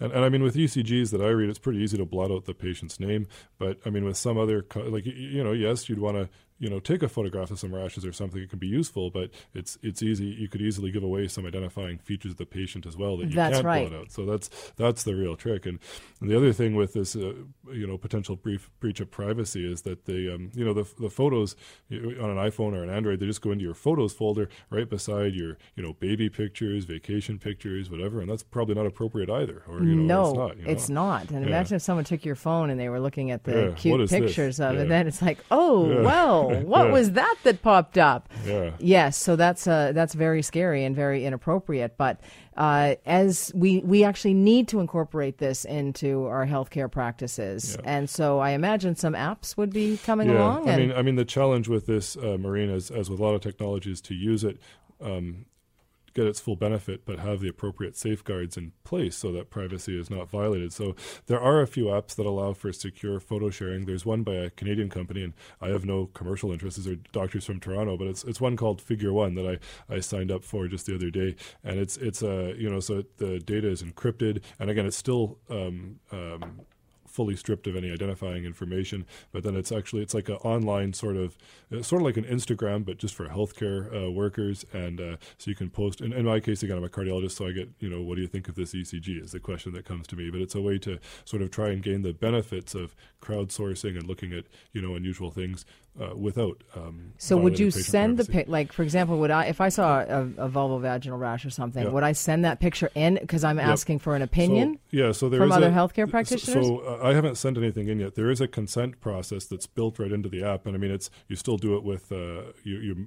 [0.00, 2.46] and, and I mean with ECGs that I read, it's pretty easy to blot out
[2.46, 3.26] the patient's name.
[3.58, 6.80] But I mean with some other, like you know, yes, you'd want to you know,
[6.80, 8.42] take a photograph of some rashes or something.
[8.42, 10.26] It can be useful, but it's it's easy.
[10.26, 13.34] You could easily give away some identifying features of the patient as well that you
[13.34, 13.88] that's can't right.
[13.88, 14.10] pull it out.
[14.12, 15.66] So that's that's the real trick.
[15.66, 15.78] And,
[16.20, 17.34] and the other thing with this, uh,
[17.72, 21.10] you know, potential brief breach of privacy is that the um, you know, the the
[21.10, 21.54] photos
[21.92, 21.98] on
[22.30, 25.58] an iPhone or an Android, they just go into your photos folder right beside your,
[25.76, 29.62] you know, baby pictures, vacation pictures, whatever, and that's probably not appropriate either.
[29.68, 30.56] Or you know, no, it's not.
[30.58, 30.70] You know?
[30.72, 31.30] it's not.
[31.30, 31.48] And Yeah.
[31.48, 34.10] imagine if someone took your phone and they were looking at the Yeah, cute is
[34.10, 34.20] this?
[34.20, 34.78] pictures of it.
[34.78, 34.84] Yeah.
[34.84, 36.00] Then it's like, oh, Yeah.
[36.48, 38.28] What was that that popped up?
[38.46, 38.70] Yeah.
[38.78, 41.96] Yes, so that's uh, that's very scary and very inappropriate.
[41.96, 42.20] But
[42.56, 47.90] uh, as we we actually need to incorporate this into our healthcare practices, Yeah.
[47.96, 50.68] and so I imagine some apps would be coming yeah, along.
[50.68, 53.34] I mean, I mean, the challenge with this, uh, Maureen, as, as with a lot
[53.34, 54.58] of technologies, to use it,
[55.00, 55.46] um,
[56.14, 60.10] get its full benefit, but have the appropriate safeguards in place so that privacy is
[60.10, 60.72] not violated.
[60.72, 60.94] So
[61.26, 63.86] there are a few apps that allow for secure photo sharing.
[63.86, 66.78] There's one by a Canadian company, and I have no commercial interests.
[66.78, 70.00] These are doctors from Toronto, but it's it's one called Figure One that I, I
[70.00, 73.38] signed up for just the other day, and it's it's uh, you know so the
[73.40, 76.62] data is encrypted, and again, it's still um, um,
[77.18, 79.04] fully stripped of any identifying information.
[79.32, 81.36] But then it's actually it's like an online sort of
[81.82, 84.64] sort of like an Instagram, but just for healthcare uh, workers.
[84.72, 86.00] And uh, so you can post.
[86.00, 88.28] In my case, again, I'm a cardiologist, so I get you know what do you
[88.28, 90.30] think of this ECG is the question that comes to me.
[90.30, 94.06] But it's a way to sort of try and gain the benefits of crowdsourcing and
[94.06, 95.64] looking at you know unusual things
[96.00, 96.62] uh, without.
[96.76, 98.48] Um, So would you send the pic?
[98.48, 101.90] Like for example, would I if I saw a, a vulvovaginal rash or something, Yeah.
[101.90, 104.74] would I send that picture in because I'm asking for an opinion?
[104.74, 106.66] So, yeah, so there from other a- healthcare practitioners?
[106.66, 108.14] So, uh, I haven't sent anything in yet.
[108.14, 111.10] There is a consent process that's built right into the app, and I mean, it's
[111.28, 112.78] you still do it with uh, you.
[112.78, 113.06] you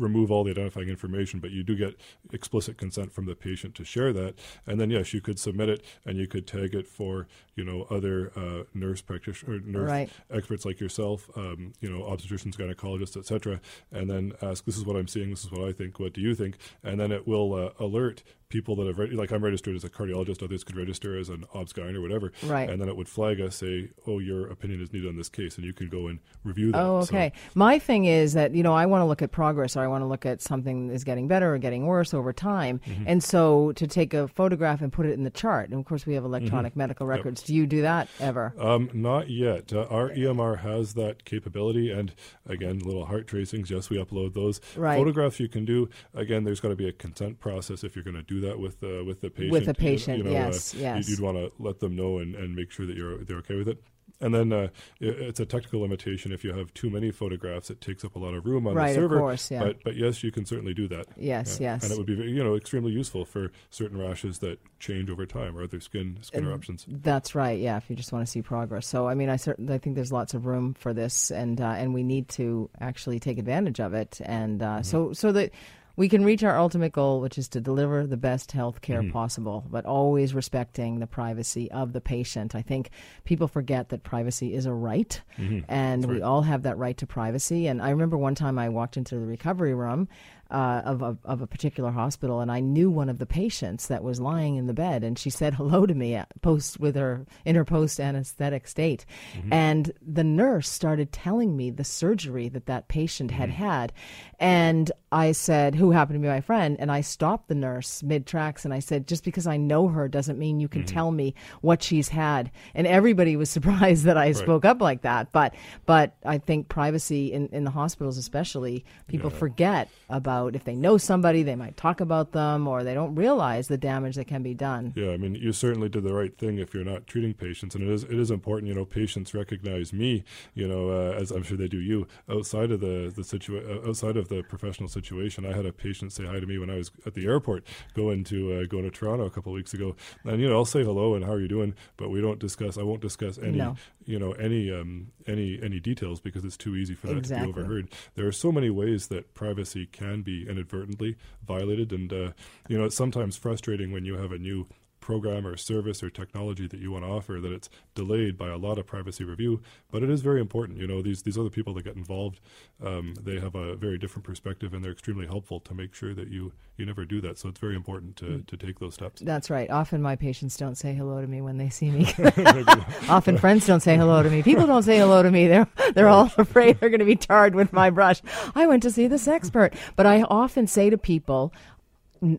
[0.00, 1.94] remove all the identifying information, but you do get
[2.32, 4.34] explicit consent from the patient to share that.
[4.66, 7.86] And then, yes, you could submit it, and you could tag it for you know
[7.90, 10.10] other uh, nurse practitioners, nurse Right.
[10.30, 13.60] experts like yourself, um, you know, obstetricians, gynecologists, etc.,
[13.92, 15.30] and then ask, "This is what I'm seeing.
[15.30, 16.00] This is what I think.
[16.00, 19.30] What do you think?" And then it will uh, alert people that have re- like
[19.30, 20.42] I'm registered as a cardiologist.
[20.42, 22.32] Others could register as an obs-gyn or whatever.
[22.44, 22.68] Right.
[22.68, 25.56] And then it would flag us, say, "Oh, your opinion is needed on this case,"
[25.56, 26.80] and you can go and review that.
[26.80, 27.32] Oh, So- okay.
[27.54, 30.06] My thing is that you know I want to look at progress, I want to
[30.06, 33.04] look at something is getting better or getting worse over time, Mm-hmm.
[33.06, 35.70] and so to take a photograph and put it in the chart.
[35.70, 37.42] And of course, we have electronic medical records.
[37.42, 38.54] Do you do that ever?
[38.58, 39.72] Um, not yet.
[39.72, 42.12] Uh, our EMR has that capability, and
[42.46, 43.70] again, little heart tracings.
[43.70, 44.60] Yes, we upload those.
[44.76, 44.96] Right.
[44.98, 45.88] Photographs you can do.
[46.14, 48.82] Again, there's got to be a consent process if you're going to do that with
[48.82, 49.52] uh, with the patient.
[49.52, 51.08] With the patient, you know, yes, uh, yes.
[51.08, 53.68] You'd, want to let them know and, and make sure that you're they're okay with
[53.68, 53.82] it.
[54.20, 54.68] And then uh,
[55.00, 56.30] it, it's a technical limitation.
[56.32, 58.92] If you have too many photographs, it takes up a lot of room on Right,
[58.92, 59.18] the of server.
[59.18, 59.60] course, yeah.
[59.64, 61.06] But but yes, you can certainly do that.
[61.16, 61.74] Yes, Yeah.
[61.74, 61.84] yes.
[61.84, 65.56] And it would be you know extremely useful for certain rashes that change over time
[65.56, 66.84] or other skin skin eruptions.
[66.88, 67.58] That's right.
[67.58, 68.86] Yeah, if you just want to see progress.
[68.86, 71.64] So, I mean, I certainly I think there's lots of room for this, and uh,
[71.78, 74.82] and we need to actually take advantage of it, and uh, Mm-hmm.
[74.82, 75.50] so so that
[75.96, 79.10] we can reach our ultimate goal, which is to deliver the best health care Mm-hmm.
[79.12, 82.54] possible, but always respecting the privacy of the patient.
[82.54, 82.90] I think
[83.24, 85.60] people forget that privacy is a right, Mm-hmm.
[85.70, 87.66] and we all have that right to privacy.
[87.66, 90.08] And I remember one time I walked into the recovery room.
[90.50, 94.02] Uh, of, of of a particular hospital, and I knew one of the patients that
[94.02, 97.24] was lying in the bed, and she said hello to me at post with her
[97.44, 99.52] in her post anesthetic state, mm-hmm.
[99.52, 103.64] and the nurse started telling me the surgery that that patient had mm-hmm.
[103.64, 103.92] had,
[104.40, 108.26] and I said, "Who happened to be my friend?" And I stopped the nurse mid
[108.26, 110.94] tracks, and I said, "Just because I know her doesn't mean you can mm-hmm.
[110.94, 115.30] tell me what she's had." And everybody was surprised that I spoke up like that,
[115.30, 115.54] but
[115.86, 120.98] but I think privacy in in the hospitals, especially, people forget about if they know
[120.98, 124.54] somebody, they might talk about them, or they don't realize the damage that can be
[124.54, 124.92] done.
[124.96, 127.84] Yeah, I mean, you certainly did the right thing if you're not treating patients, and
[127.84, 128.68] it is it is important.
[128.68, 130.24] You know, patients recognize me.
[130.54, 133.88] You know, uh, as I'm sure they do you outside of the the situa- uh,
[133.88, 135.44] outside of the professional situation.
[135.46, 138.24] I had a patient say hi to me when I was at the airport going
[138.24, 141.14] to uh, going to Toronto a couple weeks ago, and you know, I'll say hello
[141.14, 142.78] and how are you doing, but we don't discuss.
[142.78, 143.76] I won't discuss any No.
[144.04, 147.48] you know any um, any any details because it's too easy for that Exactly.
[147.48, 147.88] to be overheard.
[148.14, 151.16] There are so many ways that privacy can be inadvertently
[151.46, 152.30] violated, and uh,
[152.68, 154.66] you know it's sometimes frustrating when you have a new
[155.00, 158.56] program or service or technology that you want to offer that it's delayed by a
[158.56, 159.60] lot of privacy review
[159.90, 162.40] but it is very important you know these these other people that get involved
[162.84, 166.28] um, they have a very different perspective and they're extremely helpful to make sure that
[166.28, 169.50] you you never do that so it's very important to, to take those steps That's
[169.50, 169.70] right.
[169.70, 172.12] Often my patients don't say hello to me when they see me.
[173.08, 174.42] Often friends don't say hello to me.
[174.42, 175.46] People don't say hello to me.
[175.46, 178.22] They're they're all afraid they're going to be tarred with my brush.
[178.54, 181.52] I went to see this expert, but I often say to people,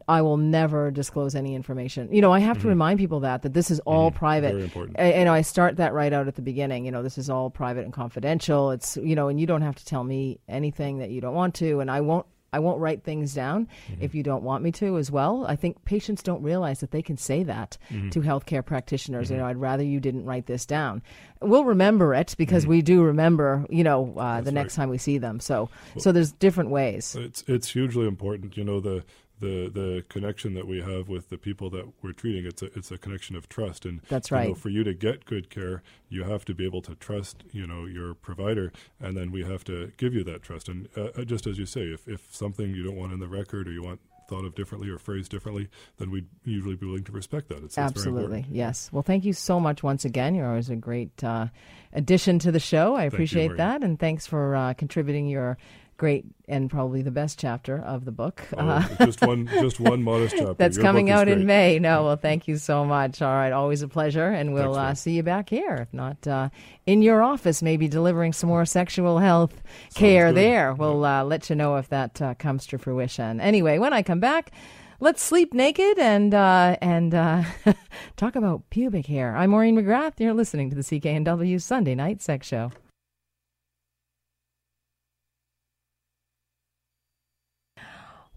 [0.08, 2.14] I will never disclose any information.
[2.14, 2.64] You know, I have mm-hmm.
[2.64, 4.18] to remind people that that this is all mm-hmm.
[4.18, 4.52] private.
[4.52, 5.00] Very important.
[5.00, 6.86] And, I start that right out at the beginning.
[6.86, 8.72] You know, this is all private and confidential.
[8.72, 11.56] It's you know, and you don't have to tell me anything that you don't want
[11.56, 12.26] to, and I won't.
[12.54, 14.04] I won't write things down mm-hmm.
[14.04, 15.46] if you don't want me to as well.
[15.48, 18.10] I think patients don't realize that they can say that mm-hmm.
[18.10, 19.32] to healthcare practitioners.
[19.32, 19.52] You know, mm-hmm.
[19.52, 21.02] I'd rather you didn't write this down.
[21.42, 22.72] We'll remember it because mm-hmm.
[22.72, 23.66] we do remember.
[23.70, 24.84] You know, uh, the next right.
[24.84, 25.40] time we see them.
[25.40, 27.16] So, well, so there's different ways.
[27.18, 28.58] It's it's hugely important.
[28.58, 29.06] You know the
[29.42, 32.92] the the connection that we have with the people that we're treating it's a it's
[32.92, 35.84] a connection of trust and that's right you know, for you to get good care
[36.10, 39.64] you have to be able to trust you know your provider and then we have
[39.64, 42.74] to give you that trust and uh, uh just as you say if, if something
[42.74, 44.00] you don't want in the record or you want
[44.32, 47.62] thought of differently or phrased differently, then we'd usually be willing to respect that.
[47.66, 48.90] It's, Absolutely, yes.
[48.94, 50.36] Well, thank you so much once again.
[50.36, 51.48] You're always a great uh,
[51.92, 52.96] addition to the show.
[52.96, 55.58] I appreciate you, that, and thanks for uh, contributing your
[56.02, 58.42] great and probably the best chapter of the book.
[58.58, 60.56] Oh, uh, just one, just one modest chapter.
[60.56, 61.78] That's Your coming out in May.
[61.78, 63.22] No, well, thank you so much.
[63.22, 65.76] All right, always a pleasure, and we'll uh, see you back here.
[65.76, 66.50] If not uh,
[66.88, 70.38] in your office, maybe delivering some more sexual health Sounds care good.
[70.38, 70.74] there.
[70.74, 71.22] We'll yeah.
[71.22, 73.40] Uh, let you know if that uh, comes to fruition.
[73.40, 74.52] Anyway, when I come back.
[75.04, 77.12] Let's sleep naked and uh, and
[78.18, 79.36] talk about pubic hair.
[79.36, 80.20] I'm Maureen McGrath.
[80.20, 82.72] You're listening to the CKNW Sunday Night Sex Show.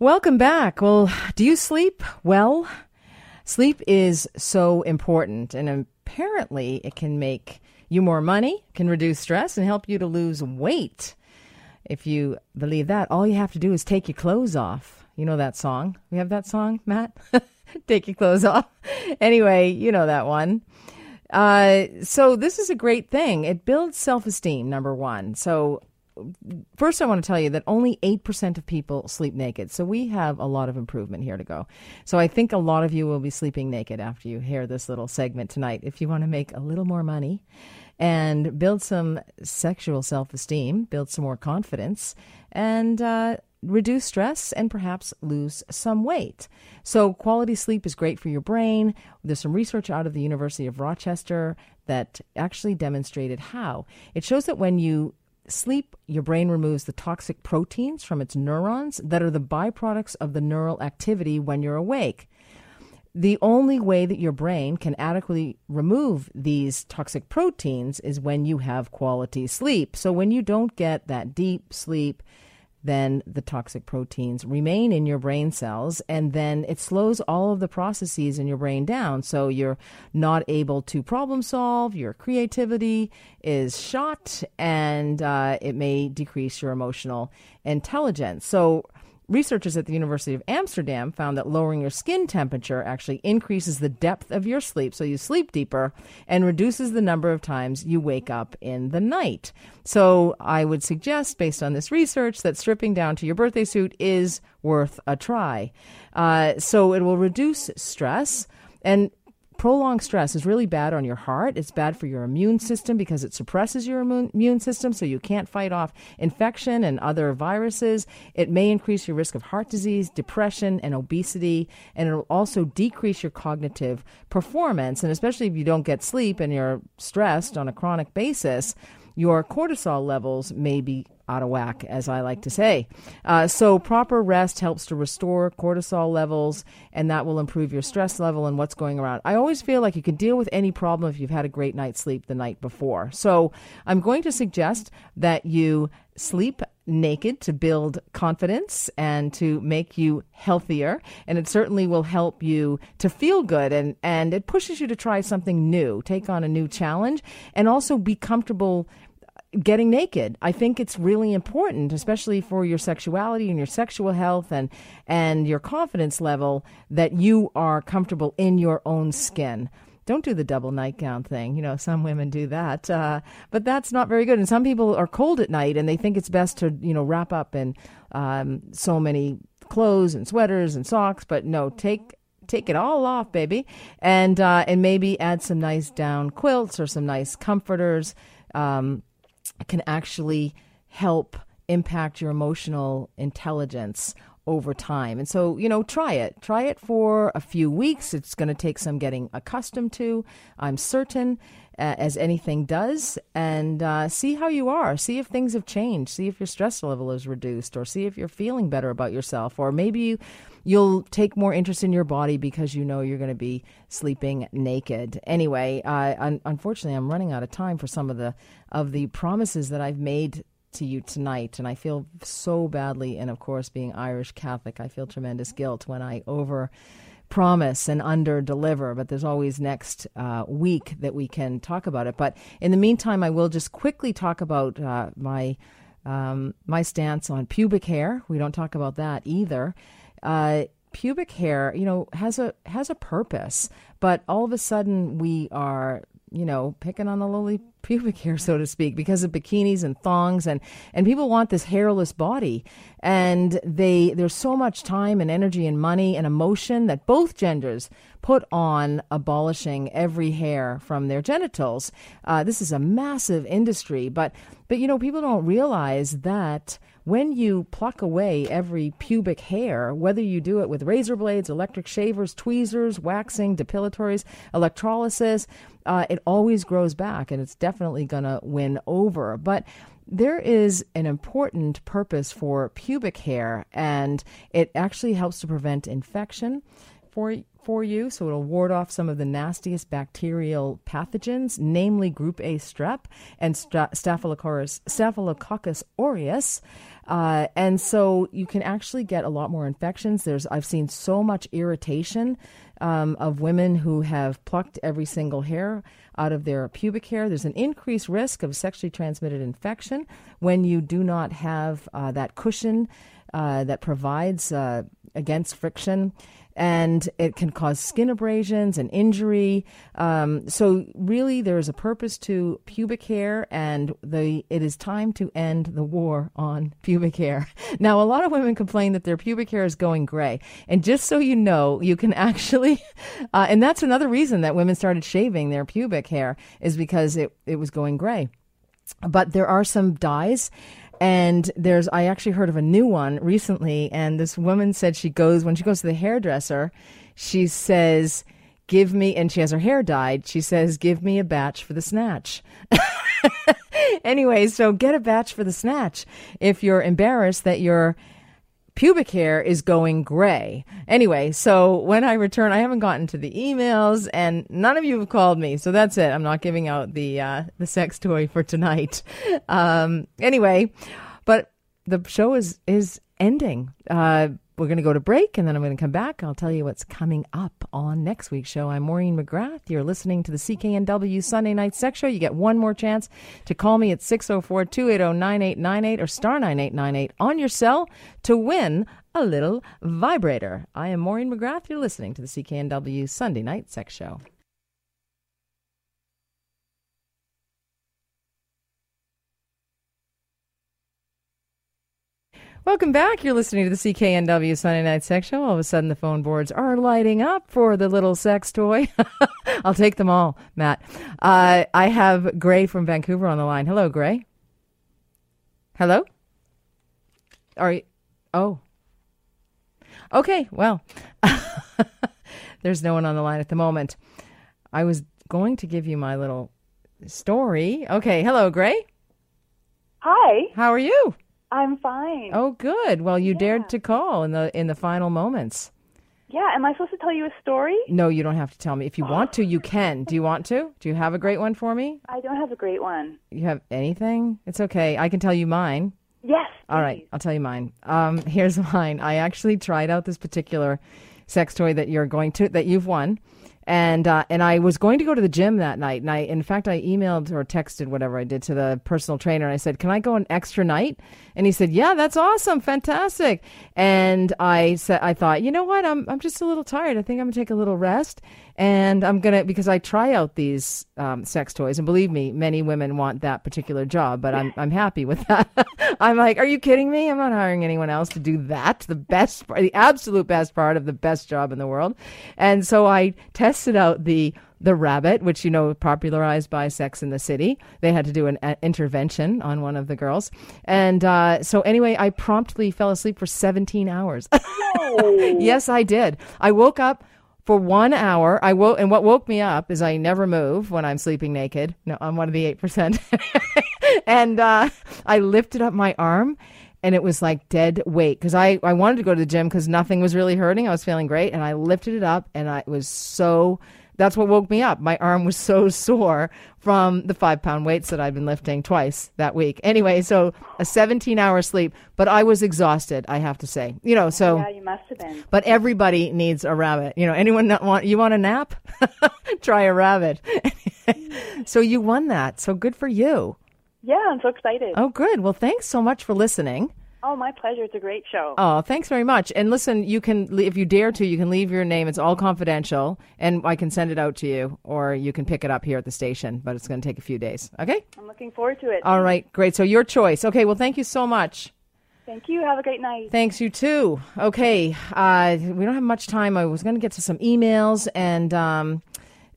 [0.05, 0.83] Welcome back.
[0.83, 2.69] Well, do you sleep well?
[3.47, 9.57] Sleep is so important, and apparently, it can make you more money, can reduce stress,
[9.57, 11.15] and help you to lose weight.
[11.87, 15.07] If you believe that, all you have to do is take your clothes off.
[15.17, 15.97] You know that song?
[16.11, 17.17] We have that song, Matt?
[17.87, 18.67] take your clothes off.
[19.23, 20.61] Anyway, you know that one.
[21.31, 23.45] Uh, so, this is a great thing.
[23.45, 25.35] It builds self esteem, number one.
[25.35, 25.81] So,
[26.77, 29.71] first, I want to tell you that only 8% of people sleep naked.
[29.71, 31.67] So we have a lot of improvement here to go.
[32.05, 34.89] So I think a lot of you will be sleeping naked after you hear this
[34.89, 35.81] little segment tonight.
[35.83, 37.43] If you want to make a little more money
[37.99, 42.15] and build some sexual self esteem, build some more confidence,
[42.53, 46.49] and uh, reduce stress and perhaps lose some weight.
[46.83, 48.95] So, quality sleep is great for your brain.
[49.23, 53.87] There's some research out of the University of Rochester that actually demonstrated how.
[54.15, 55.15] It shows that when you
[55.49, 60.33] sleep, your brain removes the toxic proteins from its neurons that are the byproducts of
[60.33, 62.29] the neural activity when you're awake.
[63.15, 68.59] The only way that your brain can adequately remove these toxic proteins is when you
[68.59, 69.95] have quality sleep.
[69.95, 72.25] So, when you don't get that deep sleep,
[72.85, 77.61] then the toxic proteins remain in your brain cells and then it slows all of
[77.61, 79.23] the processes in your brain down.
[79.23, 79.79] So you're
[80.13, 83.11] not able to problem solve your creativity
[83.43, 87.33] is shot and uh, it may decrease your emotional
[87.65, 88.45] intelligence.
[88.45, 88.85] So
[89.29, 93.89] Researchers at the University of Amsterdam found that lowering your skin temperature actually increases the
[93.89, 95.95] depth of your sleep, so you sleep deeper,
[96.29, 99.53] and reduces the number of times you wake up in the night.
[99.85, 103.95] So I would suggest, based on this research, that stripping down to your birthday suit
[103.99, 105.73] is worth a try.
[106.13, 108.47] Uh, so it will reduce stress.
[108.83, 109.11] And
[109.57, 111.57] prolonged stress is really bad on your heart.
[111.57, 115.49] It's bad for your immune system because it suppresses your immune system so you can't
[115.49, 118.07] fight off infection and other viruses.
[118.35, 123.23] It may increase your risk of heart disease, depression, and obesity, and it'll also decrease
[123.23, 125.03] your cognitive performance.
[125.03, 128.75] And especially if you don't get sleep and you're stressed on a chronic basis,
[129.15, 132.87] your cortisol levels may be out of whack, as I like to say.
[133.25, 138.21] Uh, so, proper rest helps to restore cortisol levels, and that will improve your stress
[138.21, 139.23] level and what's going around.
[139.25, 141.75] I always feel like you can deal with any problem if you've had a great
[141.75, 143.11] night's sleep the night before.
[143.13, 143.53] So,
[143.87, 150.23] I'm going to suggest that you sleep naked to build confidence and to make you
[150.33, 154.87] healthier and it certainly will help you to feel good and and it pushes you
[154.87, 157.23] to try something new take on a new challenge
[157.55, 158.87] and also be comfortable
[159.63, 160.37] getting naked.
[160.43, 164.71] I think it's really important, especially for your sexuality and your sexual health and
[165.07, 169.69] and your confidence level, that you are comfortable in your own skin.
[170.07, 171.57] Don't do the double nightgown thing.
[171.57, 174.39] You know, some women do that, uh, but that's not very good.
[174.39, 177.03] And some people are cold at night, and they think it's best to you know
[177.03, 177.75] wrap up in
[178.13, 179.39] um, so many
[179.69, 181.25] clothes and sweaters and socks.
[181.25, 182.15] But no, take
[182.47, 183.67] take it all off, baby,
[184.01, 188.15] and uh, and maybe add some nice down quilts or some nice comforters.
[188.55, 189.03] Um,
[189.69, 190.55] can actually
[190.89, 191.37] help
[191.69, 194.15] impact your emotional intelligence
[194.47, 195.19] over time.
[195.19, 196.37] And so, you know, try it.
[196.43, 198.13] Try it for a few weeks.
[198.13, 200.25] It's going to take some getting accustomed to,
[200.59, 201.39] I'm certain,
[201.79, 204.97] as anything does, and uh, see how you are.
[204.97, 206.13] See if things have changed.
[206.13, 209.59] See if your stress level is reduced, or see if you're feeling better about yourself,
[209.59, 210.19] or maybe you,
[210.65, 214.49] you'll take more interest in your body because you know you're going to be sleeping
[214.53, 215.21] naked.
[215.27, 218.35] Anyway, uh, un- unfortunately, I'm running out of time for some of the
[218.73, 223.19] of the promises that I've made to you tonight, and I feel so badly.
[223.19, 226.71] And of course, being Irish Catholic, I feel tremendous guilt when I over
[227.35, 228.95] promise and under deliver.
[228.95, 232.17] But there's always next uh, week that we can talk about it.
[232.17, 235.57] But in the meantime, I will just quickly talk about uh, my
[236.07, 238.23] um, my stance on pubic hair.
[238.29, 239.75] We don't talk about that either.
[240.23, 243.69] Uh, pubic hair, you know, has a has a purpose,
[243.99, 248.37] but all of a sudden we are you know, picking on the lowly pubic hair,
[248.37, 250.61] so to speak, because of bikinis and thongs, and
[250.93, 252.65] and people want this hairless body,
[253.01, 257.89] and they there's so much time and energy and money and emotion that both genders
[258.23, 261.93] put on abolishing every hair from their genitals.
[262.25, 264.35] Uh, this is a massive industry, but
[264.69, 270.23] but you know people don't realize that when you pluck away every pubic hair, whether
[270.23, 274.25] you do it with razor blades, electric shavers, tweezers, waxing, depilatories,
[274.55, 275.47] electrolysis,
[275.87, 279.37] uh, it always grows back and it's definitely going to win over.
[279.37, 279.67] But
[280.07, 286.63] there is an important purpose for pubic hair, and it actually helps to prevent infection
[287.11, 292.39] for for you, so it'll ward off some of the nastiest bacterial pathogens, namely Group
[292.41, 293.05] A strep
[293.39, 296.61] and Staphylococcus, Staphylococcus aureus.
[297.07, 300.25] Uh, and so you can actually get a lot more infections.
[300.25, 302.39] There's I've seen so much irritation
[302.81, 305.83] um, of women who have plucked every single hair
[306.17, 307.29] out of their pubic hair.
[307.29, 310.07] There's an increased risk of sexually transmitted infection
[310.39, 312.89] when you do not have uh, that cushion
[313.33, 314.85] uh, that provides uh,
[315.15, 316.13] against friction
[316.57, 319.65] and it can cause skin abrasions and injury.
[319.97, 325.13] Um, so really, there is a purpose to pubic hair, and the it is time
[325.15, 327.49] to end the war on pubic hair.
[327.81, 330.39] Now, a lot of women complain that their pubic hair is going gray,
[330.69, 332.83] and just so you know, you can actually,
[333.33, 337.37] uh, and that's another reason that women started shaving their pubic hair is because it
[337.47, 338.29] it was going gray.
[339.07, 340.51] But there are some dyes
[341.01, 345.11] and there's, I actually heard of a new one recently, and this woman said she
[345.11, 346.73] goes, when she goes to the hairdresser,
[347.15, 348.25] she says,
[348.67, 351.73] give me, and she has her hair dyed, she says, give me a batch for
[351.73, 352.43] the snatch.
[354.05, 356.07] anyway, so get a batch for the snatch
[356.41, 357.97] if you're embarrassed that your
[358.75, 360.65] pubic hair is going gray.
[360.89, 364.99] Anyway, so when I return, I haven't gotten to the emails, and none of you
[364.99, 366.11] have called me, so that's it.
[366.11, 369.03] I'm not giving out the uh, the sex toy for tonight.
[369.49, 370.73] Um, anyway,
[371.25, 371.53] but
[371.87, 373.73] the show is is ending.
[373.89, 376.23] Uh, we're going to go to break and then I'm going to come back.
[376.23, 378.71] I'll tell you what's coming up on next week's show.
[378.71, 379.63] I'm Maureen McGrath.
[379.69, 382.07] You're listening to the CKNW Sunday Night Sex Show.
[382.07, 383.09] You get one more chance
[383.47, 387.89] to call me at 604 280 9898 or star 9898 on your cell
[388.23, 390.67] to win a little vibrator.
[390.75, 391.69] I am Maureen McGrath.
[391.69, 394.21] You're listening to the CKNW Sunday Night Sex Show.
[402.65, 403.23] Welcome back.
[403.23, 405.45] You're listening to the CKNW Sunday Night Sex Show.
[405.45, 408.89] All of a sudden, the phone boards are lighting up for the little sex toy.
[409.67, 410.81] I'll take them all, Matt.
[411.21, 413.67] Uh, I have Gray from Vancouver on the line.
[413.67, 414.25] Hello, Gray.
[415.77, 416.05] Hello.
[417.59, 417.83] Are you?
[418.33, 418.61] Oh.
[420.11, 420.49] Okay.
[420.51, 420.81] Well,
[422.63, 423.97] there's no one on the line at the moment.
[424.73, 426.51] I was going to give you my little
[427.05, 427.87] story.
[427.91, 428.23] Okay.
[428.23, 428.87] Hello, Gray.
[429.99, 430.47] Hi.
[430.55, 431.15] How are you?
[431.51, 432.31] I'm fine.
[432.33, 433.01] Oh, good.
[433.03, 433.39] Well, you Yeah.
[433.39, 435.71] dared to call in the in the final moments.
[436.29, 437.77] Yeah, am I supposed to tell you a story?
[437.89, 438.87] No, you don't have to tell me.
[438.87, 440.05] If you want to, you can.
[440.05, 440.73] Do you want to?
[440.81, 442.01] Do you have a great one for me?
[442.09, 443.19] I don't have a great one.
[443.31, 444.39] You have anything?
[444.47, 444.99] It's okay.
[444.99, 445.93] I can tell you mine.
[446.23, 446.49] Yes.
[446.71, 447.73] All right, I'll tell you mine.
[447.83, 448.99] Um, here's mine.
[449.01, 450.81] I actually tried out this particular
[451.27, 453.19] sex toy that you're going to that you've won,
[453.67, 456.19] and uh, and I was going to go to the gym that night, and I
[456.19, 459.57] in fact I emailed or texted whatever I did to the personal trainer, and I
[459.57, 461.01] said, "Can I go an extra night?"
[461.35, 463.43] And he said, "Yeah, that's awesome, fantastic."
[463.75, 465.85] And I said, I thought, you know what?
[465.85, 466.97] I'm I'm just a little tired.
[466.97, 468.21] I think I'm gonna take a little rest,
[468.57, 472.61] and I'm gonna because I try out these um, sex toys, and believe me, many
[472.61, 475.49] women want that particular job, but I'm I'm happy with that.
[476.01, 477.09] I'm like, are you kidding me?
[477.09, 478.81] I'm not hiring anyone else to do that.
[478.81, 481.95] The best, the absolute best part of the best job in the world.
[482.37, 487.03] And so I tested tested out the the rabbit, which you know popularized by Sex
[487.05, 487.57] in the City.
[487.83, 490.33] They had to do an a- intervention on one of the girls,
[490.65, 494.29] and uh, so anyway, I promptly fell asleep for 17 hours.
[495.39, 496.17] yes, I did.
[496.41, 497.05] I woke up
[497.45, 498.45] for one hour.
[498.45, 501.77] I woke, and what woke me up is I never move when I'm sleeping naked.
[501.87, 502.99] No, I'm one of the eight percent.
[504.07, 504.69] and uh,
[505.07, 506.39] I lifted up my arm,
[506.85, 509.49] and it was like dead weight because I I wanted to go to the gym
[509.49, 510.69] because nothing was really hurting.
[510.69, 513.59] I was feeling great, and I lifted it up, and I was so.
[513.97, 514.81] That's what woke me up.
[514.81, 519.13] My arm was so sore from the five pound weights that I'd been lifting twice
[519.17, 519.61] that week.
[519.63, 523.77] Anyway, so a 17 hour sleep, but I was exhausted, I have to say.
[523.83, 524.39] You know, so.
[524.39, 525.25] Yeah, you must have been.
[525.31, 526.95] But everybody needs a rabbit.
[526.99, 528.55] You know, anyone not want you want a nap?
[529.43, 530.21] Try a rabbit.
[531.47, 532.41] so you won that.
[532.41, 533.37] So good for you.
[533.87, 534.73] Yeah, I'm so excited.
[534.77, 535.21] Oh, good.
[535.21, 536.73] Well, thanks so much for listening.
[537.03, 537.65] Oh, my pleasure.
[537.65, 538.35] It's a great show.
[538.39, 539.31] Oh, thanks very much.
[539.37, 541.87] And listen, you can, if you dare to, you can leave your name.
[541.87, 545.45] It's all confidential, and I can send it out to you, or you can pick
[545.45, 546.41] it up here at the station.
[546.43, 547.51] But it's going to take a few days.
[547.61, 547.85] Okay.
[547.99, 548.81] I'm looking forward to it.
[548.85, 549.31] All right.
[549.35, 549.55] Great.
[549.55, 550.25] So your choice.
[550.25, 550.47] Okay.
[550.47, 551.53] Well, thank you so much.
[552.07, 552.41] Thank you.
[552.43, 553.11] Have a great night.
[553.11, 553.99] Thanks, you too.
[554.19, 556.37] Okay, uh, we don't have much time.
[556.37, 558.83] I was going to get to some emails, and um,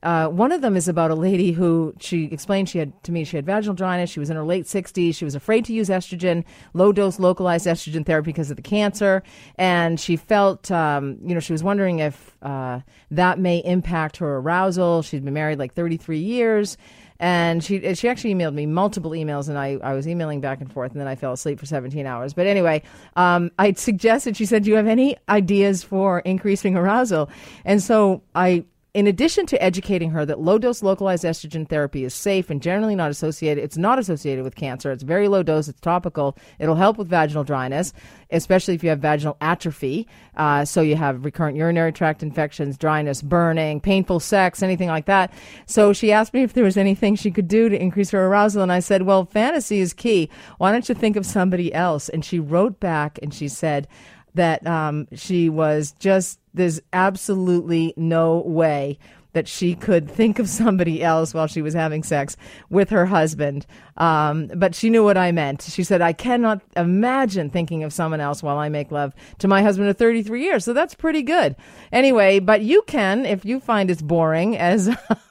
[0.02, 3.24] uh, one of them is about a lady who she explained she had to me
[3.24, 4.10] she had vaginal dryness.
[4.10, 5.14] She was in her late 60s.
[5.14, 6.44] She was afraid to use estrogen,
[6.74, 9.22] low dose localized estrogen therapy because of the cancer,
[9.56, 12.80] and she felt um, you know she was wondering if uh,
[13.10, 15.02] that may impact her arousal.
[15.02, 16.76] She'd been married like 33 years.
[17.20, 20.72] And she she actually emailed me multiple emails, and I, I was emailing back and
[20.72, 22.32] forth, and then I fell asleep for 17 hours.
[22.32, 22.80] But anyway,
[23.16, 27.28] um, I suggested, she said, Do you have any ideas for increasing arousal?
[27.64, 32.14] And so I in addition to educating her that low dose localized estrogen therapy is
[32.14, 34.90] safe and generally not associated, it's not associated with cancer.
[34.90, 35.68] It's very low dose.
[35.68, 36.36] It's topical.
[36.58, 37.92] It'll help with vaginal dryness,
[38.30, 40.08] especially if you have vaginal atrophy.
[40.36, 45.32] Uh, so you have recurrent urinary tract infections, dryness, burning, painful sex, anything like that.
[45.66, 48.62] So she asked me if there was anything she could do to increase her arousal,
[48.62, 50.30] and I said, "Well, fantasy is key.
[50.56, 53.86] Why don't you think of somebody else?" And she wrote back and she said
[54.34, 58.98] that um, she was just there's absolutely no way
[59.32, 62.36] that she could think of somebody else while she was having sex
[62.70, 63.66] with her husband.
[63.96, 65.62] Um, but she knew what I meant.
[65.62, 69.62] She said, I cannot imagine thinking of someone else while I make love to my
[69.62, 70.64] husband of 33 years.
[70.64, 71.56] So that's pretty good.
[71.92, 74.88] Anyway, but you can, if you find it's boring, as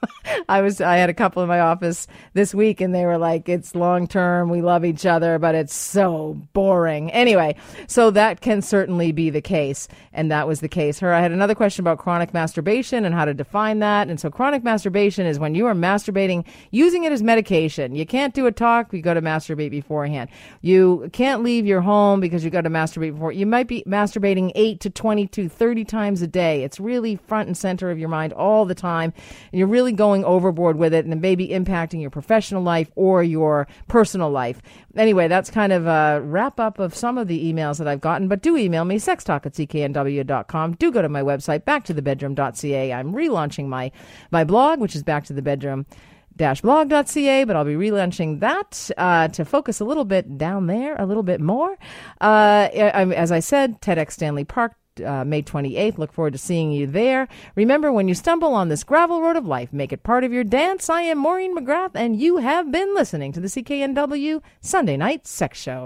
[0.50, 3.48] I was, I had a couple in my office this week and they were like,
[3.48, 4.50] it's long term.
[4.50, 7.10] We love each other, but it's so boring.
[7.12, 7.56] Anyway,
[7.88, 9.88] so that can certainly be the case.
[10.12, 11.00] And that was the case.
[11.00, 13.87] Her, I had another question about chronic masturbation and how to define that.
[13.88, 17.96] And so chronic masturbation is when you are masturbating using it as medication.
[17.96, 20.30] You can't do a talk, you go to masturbate beforehand.
[20.62, 23.32] You can't leave your home because you go to masturbate before.
[23.32, 26.64] You might be masturbating 8 to 20 to 30 times a day.
[26.64, 29.14] It's really front and center of your mind all the time.
[29.52, 32.92] And you're really going overboard with it and it may be impacting your professional life
[32.96, 34.62] or your personal life.
[34.96, 38.28] Anyway, that's kind of a wrap up of some of the emails that I've gotten,
[38.28, 40.74] but do email me, sextalk at cknw.com.
[40.74, 42.94] Do go to my website, backtothebedroom.ca.
[42.94, 43.92] I'm relaunching my,
[44.32, 45.86] my blog, which is back to the bedroom
[46.38, 51.06] blog.ca, but I'll be relaunching that uh, to focus a little bit down there, a
[51.06, 51.78] little bit more.
[52.22, 54.74] Uh, as I said, TEDx Stanley Park.
[55.06, 56.00] Uh, May 28th.
[56.00, 57.28] Look forward to seeing you there.
[57.54, 60.44] Remember, when you stumble on this gravel road of life, make it part of your
[60.44, 60.90] dance.
[60.90, 65.62] I am Maureen McGrath, and you have been listening to the CKNW Sunday Night Sex
[65.62, 65.86] Show.